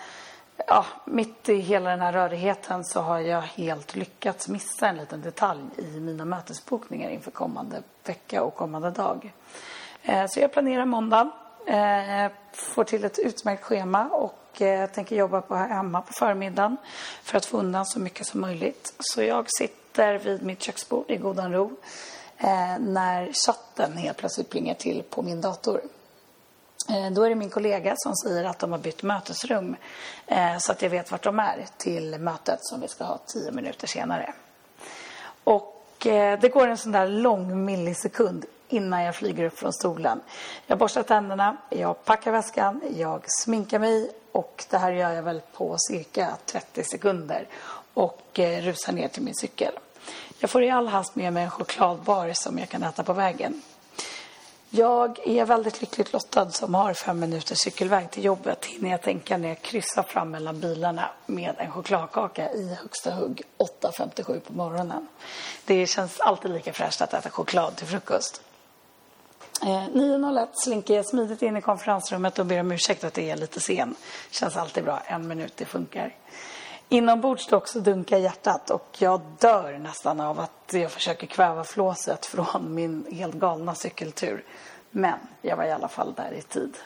ja, 0.67 0.87
mitt 1.05 1.49
i 1.49 1.57
hela 1.57 1.91
den 1.91 2.01
här 2.01 2.13
rörigheten 2.13 2.85
så 2.85 3.01
har 3.01 3.19
jag 3.19 3.41
helt 3.41 3.97
lyckats 3.97 4.49
missa 4.49 4.89
en 4.89 4.97
liten 4.97 5.23
detalj 5.23 5.63
i 5.77 6.01
mina 6.01 6.25
mötesbokningar 6.25 7.11
inför 7.11 7.31
kommande 7.31 7.83
vecka 8.05 8.43
och 8.43 8.55
kommande 8.55 8.91
dag. 8.91 9.33
Eh, 10.03 10.27
så 10.29 10.41
jag 10.41 10.53
planerar 10.53 10.85
måndag, 10.85 11.31
eh, 11.67 12.33
får 12.53 12.85
till 12.85 13.05
ett 13.05 13.19
utmärkt 13.19 13.63
schema 13.63 14.09
och 14.09 14.63
eh, 14.63 14.91
tänker 14.91 15.17
jobba 15.17 15.41
på 15.41 15.55
hemma 15.55 16.03
på 16.03 16.13
förmiddagen 16.13 16.77
för 17.23 17.37
att 17.39 17.47
få 17.47 17.59
undan 17.59 17.87
så 17.87 18.01
mycket 18.01 18.27
som 18.27 18.41
möjligt. 18.41 18.95
Så 18.99 19.23
jag 19.23 19.47
sitter 19.59 20.19
vid 20.19 20.43
mitt 20.43 20.63
köksbord 20.63 21.11
i 21.11 21.17
godan 21.17 21.53
ro 21.53 21.73
eh, 22.39 22.79
när 22.79 23.33
chatten 23.33 23.97
helt 23.97 24.19
plötsligt 24.19 24.51
plingar 24.51 24.75
till 24.75 25.03
på 25.11 25.23
min 25.23 25.41
dator. 25.41 25.81
Eh, 26.89 27.11
då 27.11 27.23
är 27.23 27.29
det 27.29 27.35
min 27.35 27.51
kollega 27.51 27.95
som 27.97 28.17
säger 28.17 28.45
att 28.45 28.59
de 28.59 28.73
har 28.73 28.79
bytt 28.79 29.03
mötesrum 29.03 29.77
eh, 30.27 30.59
så 30.59 30.73
att 30.73 30.83
jag 30.83 30.91
vet 30.91 31.11
vart 31.11 31.23
de 31.23 31.39
är 31.39 31.67
till 31.77 32.19
mötet 32.19 32.59
som 32.63 32.81
vi 32.81 32.89
ska 32.89 33.05
ha 33.05 33.19
tio 33.27 33.53
minuter 33.53 33.87
senare. 33.87 34.33
Och 35.45 36.07
eh, 36.07 36.41
det 36.41 36.49
går 36.49 36.69
en 36.69 36.79
sån 36.79 36.93
där 36.93 37.09
lång 37.09 37.65
millisekund 37.65 38.45
innan 38.69 39.03
jag 39.03 39.15
flyger 39.15 39.45
upp 39.45 39.59
från 39.59 39.73
stolen. 39.73 40.21
Jag 40.67 40.79
borstar 40.79 41.03
tänderna, 41.03 41.57
jag 41.71 42.05
packar 42.05 42.33
väskan, 42.33 42.83
jag 42.97 43.25
sminkar 43.27 43.79
mig 43.79 44.11
och 44.33 44.65
det 44.71 44.79
här 44.79 44.93
gör 44.93 45.11
jag 45.11 45.23
väl 45.23 45.41
på 45.53 45.77
cirka 45.79 46.37
30 46.47 46.85
sekunder 46.85 47.49
och 47.95 48.23
rusar 48.35 48.93
ner 48.93 49.09
till 49.09 49.23
min 49.23 49.35
cykel. 49.35 49.73
Jag 50.39 50.51
får 50.51 50.63
i 50.63 50.71
all 50.71 50.89
hast 50.89 51.17
med 51.17 51.33
mig 51.33 51.45
en 51.45 51.51
chokladbar 51.51 52.31
som 52.35 52.59
jag 52.59 52.69
kan 52.69 52.83
äta 52.83 53.03
på 53.03 53.13
vägen. 53.13 53.63
Jag 54.71 55.19
är 55.29 55.45
väldigt 55.45 55.81
lyckligt 55.81 56.13
lottad 56.13 56.51
som 56.51 56.75
har 56.75 56.95
fem 56.95 57.21
minuters 57.21 57.59
cykelväg 57.59 58.11
till 58.11 58.25
jobbet 58.25 58.65
hinner 58.65 58.91
jag 58.91 59.03
tänka 59.03 59.37
när 59.37 59.49
jag 59.49 59.63
kryssar 59.63 60.03
fram 60.03 60.31
mellan 60.31 60.61
bilarna 60.61 61.11
med 61.27 61.55
en 61.59 61.71
chokladkaka 61.71 62.53
i 62.53 62.75
högsta 62.75 63.11
hugg 63.11 63.43
8.57 63.83 64.41
på 64.41 64.53
morgonen. 64.53 65.09
Det 65.65 65.87
känns 65.87 66.21
alltid 66.21 66.51
lika 66.51 66.73
fräscht 66.73 67.01
att 67.01 67.15
äta 67.15 67.31
choklad 67.31 67.77
till 67.77 67.87
frukost. 67.87 68.43
Eh, 69.63 69.67
9.01 69.67 70.49
slinker 70.53 70.95
jag 70.95 71.07
smidigt 71.07 71.43
in 71.43 71.57
i 71.57 71.63
konferensrummet 71.63 72.39
och 72.39 72.47
ber 72.47 72.61
om 72.61 72.73
ursäkt 72.73 73.05
att 73.05 73.15
det 73.15 73.31
är 73.31 73.37
lite 73.37 73.61
sen. 73.61 73.95
Känns 74.31 74.57
alltid 74.57 74.85
bra, 74.85 75.03
en 75.07 75.29
minut, 75.29 75.53
det 75.57 75.65
funkar. 75.65 76.15
Inombords 76.89 77.47
dock 77.47 77.69
så 77.69 77.79
dunkar 77.79 78.19
hjärtat 78.19 78.71
och 78.71 78.97
jag 78.99 79.21
dör 79.39 79.79
nästan 79.79 80.21
av 80.21 80.41
att 80.41 80.73
jag 80.73 80.91
försöker 80.91 81.27
kväva 81.27 81.65
flåset 81.65 82.27
från 82.27 82.75
min 82.75 83.07
helt 83.13 83.35
galna 83.35 83.75
cykeltur. 83.75 84.45
Men 84.91 85.19
jag 85.43 85.57
var 85.57 85.65
i 85.65 85.71
alla 85.71 85.89
fall 85.89 86.15
där 86.17 86.33
i 86.33 86.43
tid. 86.43 86.77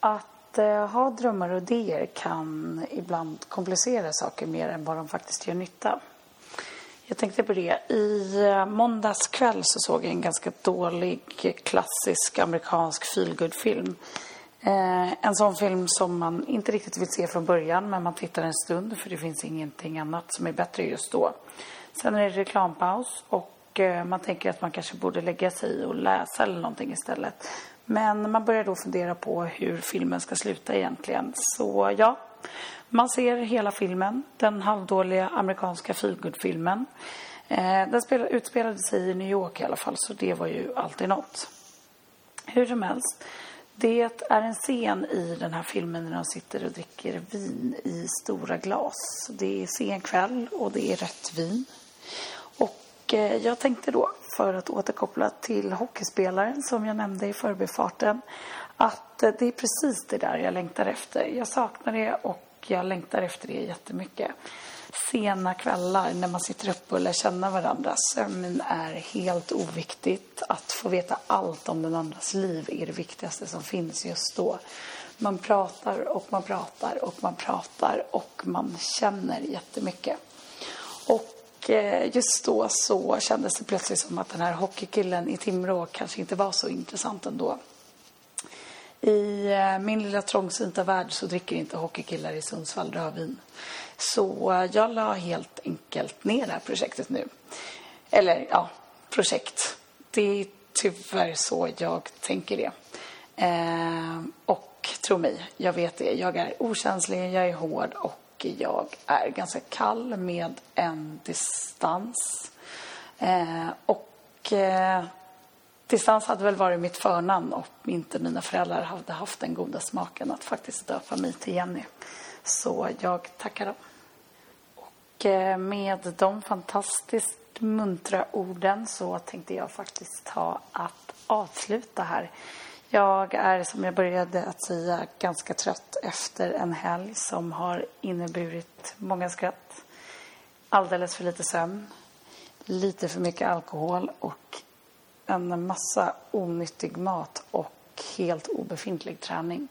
Att 0.00 0.58
eh, 0.58 0.86
ha 0.86 1.10
drömmar 1.10 1.50
och 1.50 1.62
idéer 1.62 2.06
kan 2.06 2.84
ibland 2.90 3.38
komplicera 3.48 4.12
saker 4.12 4.46
mer 4.46 4.68
än 4.68 4.84
vad 4.84 4.96
de 4.96 5.08
faktiskt 5.08 5.46
gör 5.46 5.54
nytta. 5.54 6.00
Jag 7.10 7.16
tänkte 7.16 7.42
på 7.42 7.52
det. 7.52 7.78
I 7.88 8.36
eh, 8.46 8.66
måndags 8.66 9.28
kväll 9.28 9.60
så 9.62 9.78
såg 9.80 10.04
jag 10.04 10.10
en 10.10 10.20
ganska 10.20 10.52
dålig 10.62 11.20
klassisk 11.64 12.38
amerikansk 12.38 13.14
feelgood-film. 13.14 13.96
Eh, 14.60 15.12
en 15.26 15.34
sån 15.34 15.56
film 15.56 15.84
som 15.88 16.18
man 16.18 16.46
inte 16.46 16.72
riktigt 16.72 16.98
vill 16.98 17.08
se 17.08 17.26
från 17.26 17.44
början 17.44 17.90
men 17.90 18.02
man 18.02 18.14
tittar 18.14 18.42
en 18.42 18.54
stund 18.54 18.98
för 18.98 19.10
det 19.10 19.16
finns 19.16 19.44
ingenting 19.44 19.98
annat 19.98 20.24
som 20.28 20.46
är 20.46 20.52
bättre 20.52 20.82
just 20.82 21.12
då. 21.12 21.32
Sen 22.02 22.14
är 22.14 22.22
det 22.22 22.28
reklampaus 22.28 23.24
och 23.28 23.80
eh, 23.80 24.04
man 24.04 24.20
tänker 24.20 24.50
att 24.50 24.60
man 24.60 24.70
kanske 24.70 24.96
borde 24.96 25.20
lägga 25.20 25.50
sig 25.50 25.70
i 25.70 25.84
och 25.84 25.94
läsa 25.94 26.42
eller 26.42 26.60
någonting 26.60 26.92
istället. 26.92 27.48
Men 27.84 28.30
man 28.30 28.44
börjar 28.44 28.64
då 28.64 28.74
fundera 28.84 29.14
på 29.14 29.44
hur 29.44 29.76
filmen 29.76 30.20
ska 30.20 30.36
sluta 30.36 30.74
egentligen. 30.74 31.32
Så 31.36 31.94
ja, 31.98 32.16
man 32.90 33.08
ser 33.08 33.36
hela 33.36 33.70
filmen, 33.70 34.22
den 34.36 34.62
halvdåliga 34.62 35.28
amerikanska 35.28 35.94
feelgood-filmen. 35.94 36.86
Eh, 37.48 37.88
den 37.88 38.26
utspelade 38.26 38.78
sig 38.78 39.10
i 39.10 39.14
New 39.14 39.28
York 39.28 39.60
i 39.60 39.64
alla 39.64 39.76
fall, 39.76 39.94
så 39.96 40.12
det 40.14 40.34
var 40.34 40.46
ju 40.46 40.74
alltid 40.76 41.08
något. 41.08 41.48
Hur 42.46 42.66
som 42.66 42.82
helst, 42.82 43.24
det 43.74 44.00
är 44.30 44.42
en 44.42 44.54
scen 44.54 45.04
i 45.04 45.36
den 45.40 45.52
här 45.52 45.62
filmen 45.62 46.04
när 46.04 46.14
de 46.14 46.24
sitter 46.24 46.64
och 46.64 46.70
dricker 46.70 47.20
vin 47.30 47.74
i 47.84 48.06
stora 48.22 48.56
glas. 48.56 48.94
Det 49.28 49.62
är 49.62 49.66
sen 49.78 50.00
kväll 50.00 50.48
och 50.52 50.72
det 50.72 50.92
är 50.92 50.96
rött 50.96 51.32
vin. 51.36 51.64
Och 52.58 53.14
eh, 53.14 53.36
jag 53.36 53.58
tänkte 53.58 53.90
då, 53.90 54.10
för 54.36 54.54
att 54.54 54.70
återkoppla 54.70 55.30
till 55.30 55.72
hockeyspelaren 55.72 56.62
som 56.62 56.86
jag 56.86 56.96
nämnde 56.96 57.26
i 57.26 57.32
förbifarten, 57.32 58.20
att 58.76 59.22
eh, 59.22 59.32
det 59.38 59.46
är 59.46 59.52
precis 59.52 60.06
det 60.08 60.18
där 60.18 60.38
jag 60.38 60.54
längtar 60.54 60.86
efter. 60.86 61.24
Jag 61.24 61.48
saknar 61.48 61.92
det 61.92 62.14
och 62.14 62.49
jag 62.66 62.86
längtar 62.86 63.22
efter 63.22 63.48
det 63.48 63.54
jättemycket. 63.54 64.30
Sena 65.10 65.54
kvällar 65.54 66.12
när 66.14 66.28
man 66.28 66.40
sitter 66.40 66.68
uppe 66.70 66.94
och 66.94 67.00
lär 67.00 67.12
känna 67.12 67.50
varandra. 67.50 67.94
Sömn 68.14 68.62
är 68.68 68.92
helt 68.92 69.52
oviktigt. 69.52 70.42
Att 70.48 70.72
få 70.72 70.88
veta 70.88 71.18
allt 71.26 71.68
om 71.68 71.82
den 71.82 71.94
andras 71.94 72.34
liv 72.34 72.68
är 72.72 72.86
det 72.86 72.92
viktigaste 72.92 73.46
som 73.46 73.62
finns 73.62 74.06
just 74.06 74.36
då. 74.36 74.58
Man 75.18 75.38
pratar 75.38 76.08
och 76.08 76.26
man 76.28 76.42
pratar 76.42 77.04
och 77.04 77.14
man 77.20 77.34
pratar 77.34 78.04
och 78.10 78.42
man 78.44 78.76
känner 78.80 79.40
jättemycket. 79.40 80.16
Och 81.06 81.70
eh, 81.70 82.16
just 82.16 82.44
då 82.44 82.66
så 82.70 83.18
kändes 83.20 83.58
det 83.58 83.64
plötsligt 83.64 83.98
som 83.98 84.18
att 84.18 84.28
den 84.28 84.40
här 84.40 84.52
hockeykillen 84.52 85.28
i 85.28 85.36
Timrå 85.36 85.86
kanske 85.86 86.20
inte 86.20 86.34
var 86.34 86.52
så 86.52 86.68
intressant 86.68 87.26
ändå. 87.26 87.58
I 89.00 89.46
eh, 89.52 89.78
min 89.78 90.02
lilla 90.02 90.22
trångsynta 90.22 90.84
värld 90.84 91.12
så 91.12 91.26
dricker 91.26 91.56
inte 91.56 91.76
hockeykillar 91.76 92.32
i 92.32 92.42
Sundsvall 92.42 92.92
rödvin. 92.92 93.36
Så 93.98 94.52
eh, 94.52 94.70
jag 94.72 94.90
la 94.90 95.12
helt 95.12 95.60
enkelt 95.64 96.24
ner 96.24 96.46
det 96.46 96.52
här 96.52 96.60
projektet 96.60 97.08
nu. 97.08 97.28
Eller 98.10 98.46
ja, 98.50 98.70
projekt. 99.10 99.76
Det 100.10 100.40
är 100.40 100.46
tyvärr 100.72 101.34
så 101.34 101.68
jag 101.76 102.08
tänker 102.20 102.56
det. 102.56 102.70
Eh, 103.36 104.22
och 104.44 104.66
Och 104.80 104.88
tro 105.00 105.18
mig, 105.18 105.46
jag 105.56 105.72
vet 105.72 105.96
det. 105.96 106.12
Jag 106.12 106.36
är 106.36 106.54
okänslig, 106.58 107.32
jag 107.32 107.48
är 107.48 107.54
hård 107.54 107.94
och 107.94 108.46
jag 108.58 108.86
är 109.06 109.28
ganska 109.28 109.60
kall 109.60 110.16
med 110.16 110.60
en 110.74 111.20
distans. 111.24 112.50
Eh, 113.18 113.68
och 113.86 114.52
eh, 114.52 115.04
distans 115.90 116.24
hade 116.24 116.44
väl 116.44 116.54
varit 116.54 116.80
mitt 116.80 116.96
förnamn 116.96 117.52
om 117.52 117.62
inte 117.84 118.18
mina 118.18 118.42
föräldrar 118.42 118.82
hade 118.82 119.12
haft 119.12 119.40
den 119.40 119.54
goda 119.54 119.80
smaken 119.80 120.30
att 120.30 120.44
faktiskt 120.44 120.86
döpa 120.86 121.16
mig 121.16 121.32
till 121.32 121.54
Jenny. 121.54 121.84
Så 122.44 122.88
jag 123.00 123.28
tackar 123.38 123.66
dem. 123.66 123.74
Och 124.74 125.26
eh, 125.26 125.58
med 125.58 126.14
de 126.18 126.42
fantastiskt 126.42 127.60
muntra 127.60 128.26
orden 128.30 128.86
så 128.86 129.18
tänkte 129.18 129.54
jag 129.54 129.70
faktiskt 129.70 130.24
ta 130.24 130.60
att 130.72 131.14
avsluta 131.26 132.02
här. 132.02 132.30
Jag 132.88 133.34
är, 133.34 133.64
som 133.64 133.84
jag 133.84 133.94
började 133.94 134.44
att 134.44 134.64
säga, 134.66 135.06
ganska 135.18 135.54
trött 135.54 135.96
efter 136.02 136.50
en 136.50 136.72
helg 136.72 137.14
som 137.14 137.52
har 137.52 137.86
inneburit 138.00 138.94
många 138.96 139.28
skratt, 139.28 139.84
alldeles 140.68 141.16
för 141.16 141.24
lite 141.24 141.42
sömn, 141.44 141.86
lite 142.64 143.08
för 143.08 143.20
mycket 143.20 143.48
alkohol 143.48 144.10
och 144.20 144.62
en 145.30 145.66
massa 145.66 146.14
onyttig 146.30 146.96
mat 146.96 147.42
och 147.50 147.72
helt 148.16 148.48
obefintlig 148.48 149.20
träning. 149.20 149.68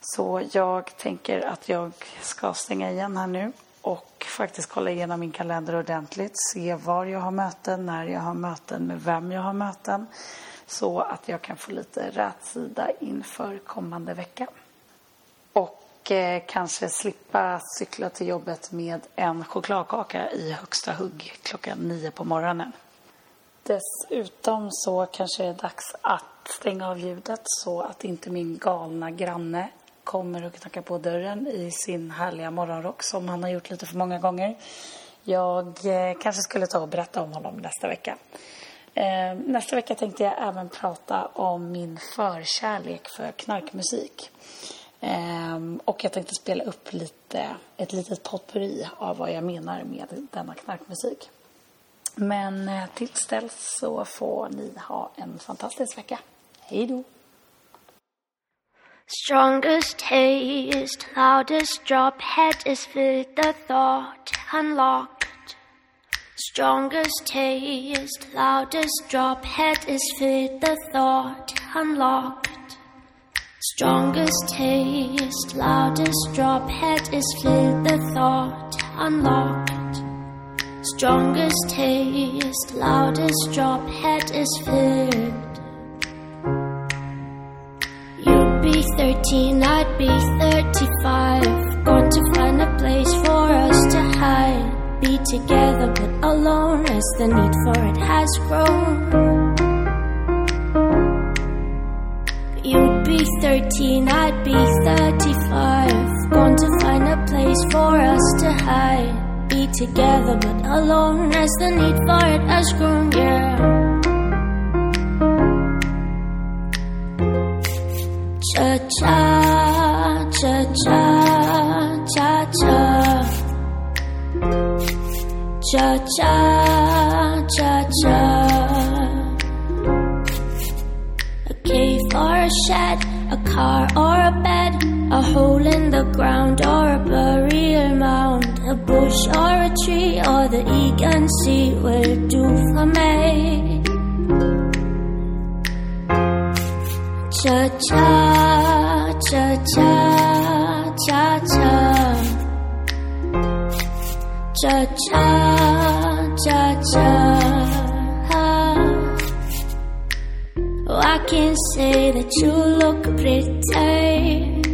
Så 0.00 0.42
jag 0.52 0.96
tänker 0.96 1.40
att 1.40 1.68
jag 1.68 1.92
ska 2.20 2.54
stänga 2.54 2.90
igen 2.90 3.16
här 3.16 3.26
nu 3.26 3.52
och 3.82 4.26
faktiskt 4.28 4.68
kolla 4.68 4.90
igenom 4.90 5.20
min 5.20 5.32
kalender 5.32 5.76
ordentligt. 5.76 6.32
Se 6.52 6.74
var 6.74 7.04
jag 7.04 7.20
har 7.20 7.30
möten, 7.30 7.86
när 7.86 8.06
jag 8.06 8.20
har 8.20 8.34
möten, 8.34 8.86
med 8.86 9.02
vem 9.02 9.32
jag 9.32 9.42
har 9.42 9.52
möten. 9.52 10.06
Så 10.66 11.00
att 11.00 11.28
jag 11.28 11.42
kan 11.42 11.56
få 11.56 11.72
lite 11.72 12.10
rätsida 12.10 12.90
inför 13.00 13.58
kommande 13.58 14.14
vecka. 14.14 14.46
Och 15.52 16.10
eh, 16.10 16.42
kanske 16.46 16.88
slippa 16.88 17.60
cykla 17.78 18.10
till 18.10 18.28
jobbet 18.28 18.72
med 18.72 19.00
en 19.16 19.44
chokladkaka 19.44 20.30
i 20.30 20.52
högsta 20.52 20.92
hugg 20.92 21.34
klockan 21.42 21.78
nio 21.78 22.10
på 22.10 22.24
morgonen. 22.24 22.72
Dessutom 23.62 24.68
så 24.70 25.06
kanske 25.06 25.42
det 25.42 25.48
är 25.48 25.54
dags 25.54 25.94
att 26.00 26.48
stänga 26.60 26.88
av 26.88 26.98
ljudet 26.98 27.40
så 27.44 27.80
att 27.80 28.04
inte 28.04 28.30
min 28.30 28.58
galna 28.58 29.10
granne 29.10 29.68
kommer 30.04 30.44
och 30.44 30.54
knackar 30.54 30.80
på 30.80 30.98
dörren 30.98 31.46
i 31.46 31.70
sin 31.70 32.10
härliga 32.10 32.50
morgonrock 32.50 33.02
som 33.02 33.28
han 33.28 33.42
har 33.42 33.50
gjort 33.50 33.70
lite 33.70 33.86
för 33.86 33.96
många 33.96 34.18
gånger. 34.18 34.56
Jag 35.24 35.66
eh, 35.66 36.18
kanske 36.20 36.42
skulle 36.42 36.66
ta 36.66 36.78
och 36.78 36.88
berätta 36.88 37.22
om 37.22 37.32
honom 37.32 37.56
nästa 37.56 37.88
vecka. 37.88 38.18
Eh, 38.94 39.34
nästa 39.46 39.76
vecka 39.76 39.94
tänkte 39.94 40.22
jag 40.24 40.48
även 40.48 40.68
prata 40.68 41.26
om 41.26 41.72
min 41.72 41.98
förkärlek 42.16 43.08
för 43.08 43.32
knarkmusik. 43.32 44.30
Eh, 45.00 45.58
och 45.84 46.04
jag 46.04 46.12
tänkte 46.12 46.34
spela 46.34 46.64
upp 46.64 46.92
lite, 46.92 47.46
ett 47.76 47.92
litet 47.92 48.22
potpurri 48.22 48.88
av 48.96 49.16
vad 49.16 49.32
jag 49.32 49.44
menar 49.44 49.82
med 49.82 50.28
denna 50.32 50.54
knarkmusik. 50.54 51.30
Men 52.14 52.68
eh, 52.68 52.84
tills 52.94 53.26
dess 53.26 53.78
så 53.80 54.04
får 54.04 54.48
ni 54.48 54.72
ha 54.76 55.10
en 55.16 55.38
fantastisk 55.38 55.98
vecka. 55.98 56.18
Hej 56.60 56.86
då! 56.86 57.02
Strongest 59.06 59.98
taste, 59.98 61.06
loudest 61.16 61.84
drop, 61.84 62.20
head 62.20 62.56
is 62.64 62.86
filled 62.86 63.36
the 63.36 63.52
thought 63.68 64.32
unlocked. 64.52 65.56
Strongest 66.36 67.26
taste, 67.26 68.26
loudest 68.34 69.02
drop, 69.10 69.44
head 69.44 69.78
is 69.86 70.14
filled 70.18 70.60
the 70.60 70.76
thought 70.92 71.52
unlocked. 71.74 72.78
Strongest 73.60 74.48
taste, 74.48 75.56
loudest 75.56 76.28
drop, 76.34 76.70
head 76.70 77.12
is 77.12 77.26
filled 77.42 77.84
the 77.84 77.98
thought 78.14 78.76
unlocked. 78.96 79.71
Strongest 81.02 81.64
taste, 81.66 82.74
loudest 82.74 83.48
drop, 83.52 83.84
head 83.88 84.30
is 84.30 84.62
filled. 84.64 85.60
You'd 88.18 88.62
be 88.62 88.84
13, 88.96 89.64
I'd 89.64 89.98
be 89.98 90.06
35. 90.06 91.84
Going 91.84 92.08
to 92.08 92.22
find 92.36 92.62
a 92.62 92.76
place 92.78 93.12
for 93.14 93.50
us 93.50 93.92
to 93.94 94.00
hide. 94.16 95.00
Be 95.00 95.18
together 95.28 95.92
but 95.92 96.24
alone 96.24 96.86
as 96.86 97.02
the 97.18 97.26
need 97.26 97.54
for 97.64 97.78
it 97.84 97.96
has 97.96 98.30
grown. 98.46 98.92
You'd 102.62 103.04
be 103.04 103.24
13, 103.40 104.08
I'd 104.08 104.44
be 104.44 104.52
35. 104.52 106.30
Going 106.30 106.54
to 106.54 106.78
find 106.80 107.08
a 107.08 107.24
place 107.26 107.64
for 107.72 107.96
us 107.98 108.22
to 108.38 108.52
hide. 108.52 109.21
Together 109.74 110.36
but 110.36 110.66
alone 110.66 111.34
as 111.34 111.48
the 111.58 111.70
need 111.70 111.96
for 112.06 112.24
it 112.34 112.42
has 112.46 112.72
grown, 112.74 113.10
yeah. 113.12 113.56
Cha 118.52 118.78
cha, 118.98 119.16
cha 120.38 120.54
cha, 120.84 121.02
cha 122.14 122.30
cha. 122.60 122.78
Cha 125.70 125.88
cha, 126.16 126.34
cha 127.56 127.72
cha. 128.02 128.20
A 131.46 131.54
cave 131.64 132.00
or 132.14 132.36
a 132.36 132.50
shed, 132.66 132.98
a 133.32 133.38
car 133.50 133.88
or 133.96 134.16
a 134.20 134.32
bed, 134.44 134.72
a 135.12 135.20
hole 135.20 135.66
in 135.66 135.90
the 135.90 136.04
ground 136.16 136.64
or 136.64 136.84
a 136.94 136.98
burial 137.04 137.96
mound, 137.96 138.58
a 138.70 138.74
bush 138.74 139.20
or 139.28 139.54
a 139.68 139.70
tree 139.84 140.18
or 140.32 140.48
the 140.48 140.62
Egan 140.80 141.28
Sea 141.38 141.74
will 141.84 142.16
do 142.34 142.44
for 142.72 142.86
me. 142.96 143.82
Cha 147.38 147.58
cha, 147.86 148.00
cha 149.28 149.44
cha, 149.74 149.90
cha 151.06 151.24
cha. 151.52 151.68
Cha 154.60 154.76
cha, 155.04 155.26
cha 156.44 156.60
cha. 156.90 157.08
Oh, 160.88 161.00
I 161.14 161.18
can 161.26 161.54
say 161.74 162.12
that 162.12 162.30
you 162.40 162.52
look 162.80 163.02
pretty. 163.02 164.71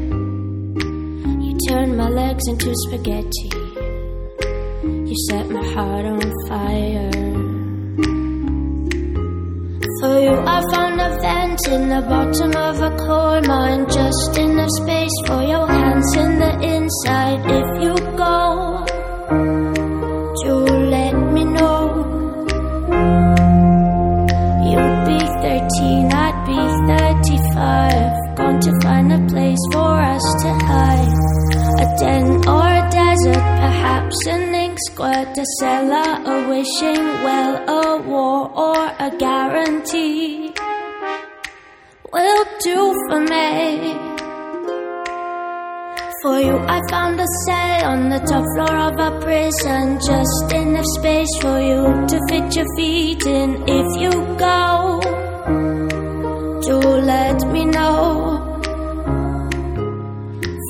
You 1.69 1.75
turn 1.75 1.97
my 1.99 2.09
legs 2.09 2.45
into 2.49 2.73
spaghetti. 2.87 3.51
You 4.83 5.15
set 5.29 5.51
my 5.51 5.63
heart 5.75 6.07
on 6.07 6.21
fire. 6.49 7.11
For 10.01 10.15
you, 10.25 10.35
I 10.55 10.63
found 10.73 10.99
a 10.99 11.11
vent 11.21 11.61
in 11.69 11.89
the 11.91 12.03
bottom 12.09 12.57
of 12.57 12.81
a 12.81 12.97
coal 13.05 13.43
mine, 13.43 13.85
just 13.91 14.39
enough 14.39 14.71
space 14.81 15.17
for 15.27 15.43
your 15.43 15.67
hands 15.67 16.17
in 16.17 16.39
the 16.39 16.53
inside. 16.75 17.41
If 17.61 17.83
you 17.83 17.95
go, 18.17 18.85
do 20.43 20.55
let 20.89 21.15
me 21.35 21.45
know. 21.45 21.85
You'd 24.69 25.05
be 25.05 25.19
13, 25.43 26.13
I'd 26.15 26.39
be 26.47 26.61
35. 26.97 28.37
Gone 28.37 28.61
to 28.61 28.73
find 28.83 29.13
a 29.13 29.21
place 29.27 29.65
for 29.73 30.01
us 30.01 30.23
to 30.43 30.65
hide. 30.65 31.18
A 31.99 32.01
den 32.01 32.49
or 32.49 32.63
a 32.63 32.89
desert, 32.91 33.43
perhaps 33.63 34.27
an 34.29 34.55
ink 34.55 34.79
squirt, 34.87 35.37
a 35.37 35.45
cellar, 35.59 36.23
a 36.33 36.49
wishing 36.49 37.05
well, 37.25 37.55
a 37.69 38.03
war 38.03 38.51
or 38.55 38.87
a 39.01 39.11
guarantee. 39.19 40.53
Will 42.13 42.45
do 42.63 42.95
for 43.09 43.21
me. 43.21 43.95
For 46.23 46.41
you, 46.41 46.57
I 46.69 46.81
found 46.89 47.21
a 47.21 47.27
cell 47.47 47.91
on 47.91 48.11
the 48.11 48.21
top 48.21 48.45
floor 48.55 48.77
of 48.89 48.99
a 48.99 49.21
prison. 49.21 49.99
Just 49.99 50.53
enough 50.53 50.87
space 50.99 51.37
for 51.41 51.59
you 51.61 52.07
to 52.07 52.21
fit 52.29 52.55
your 52.55 52.67
feet 52.77 53.27
in. 53.27 53.65
If 53.67 54.01
you 54.03 54.13
go, 54.37 55.01
do 56.63 56.79
let 56.79 57.53
me 57.53 57.65
know. 57.65 58.38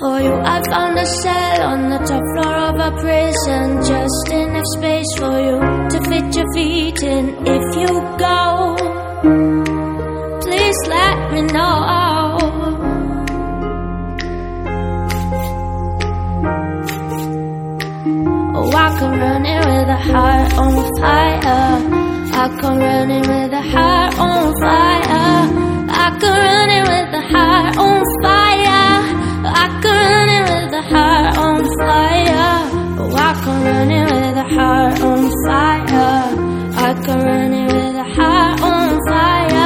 For 0.01 0.21
you, 0.21 0.33
I 0.33 0.63
found 0.71 0.97
a 0.97 1.05
cell 1.05 1.63
on 1.73 1.91
the 1.91 1.99
top 1.99 2.23
floor 2.33 2.55
of 2.71 2.77
a 2.79 2.91
prison. 3.01 3.83
Just 3.83 4.29
enough 4.31 4.69
space 4.77 5.13
for 5.19 5.37
you 5.47 5.59
to 5.91 5.99
fit 6.09 6.37
your 6.37 6.47
feet 6.55 7.03
in. 7.03 7.25
If 7.45 7.65
you 7.81 7.91
go, 8.17 8.77
please 10.43 10.81
let 10.87 11.33
me 11.33 11.43
know. 11.43 11.75
Oh, 18.55 18.71
I 18.71 18.99
come 19.01 19.19
running 19.19 19.59
with 19.69 19.89
a 19.89 20.01
heart 20.11 20.53
on 20.63 20.75
fire. 21.01 22.09
I 22.41 22.59
come 22.61 22.79
running 22.79 23.27
with 23.33 23.53
a 23.53 23.63
heart 23.63 24.19
on 24.19 24.61
fire. 24.61 25.69
I 25.91 26.09
I 26.09 26.11
could 26.21 26.39
run 26.47 26.71
with 26.89 27.15
a 27.15 27.23
heart 27.33 27.77
on 27.79 28.05
fire. 28.23 29.08
I 29.55 29.67
run 30.13 30.29
it 30.39 30.45
with 30.51 30.73
a 30.73 30.83
heart 30.83 31.39
on 31.39 31.59
fire. 31.79 32.57
Oh, 33.01 33.15
I 33.17 33.33
can 33.43 33.57
run 33.65 33.91
it 33.91 34.07
with 34.13 34.37
a 34.37 34.49
heart 34.55 35.01
on 35.01 35.23
fire. 35.45 36.49
I 36.87 36.95
run 37.25 37.53
it 37.53 37.73
with 37.73 37.97
a 37.97 38.05
heart 38.05 38.61
on 38.63 38.99
fire. 39.09 39.58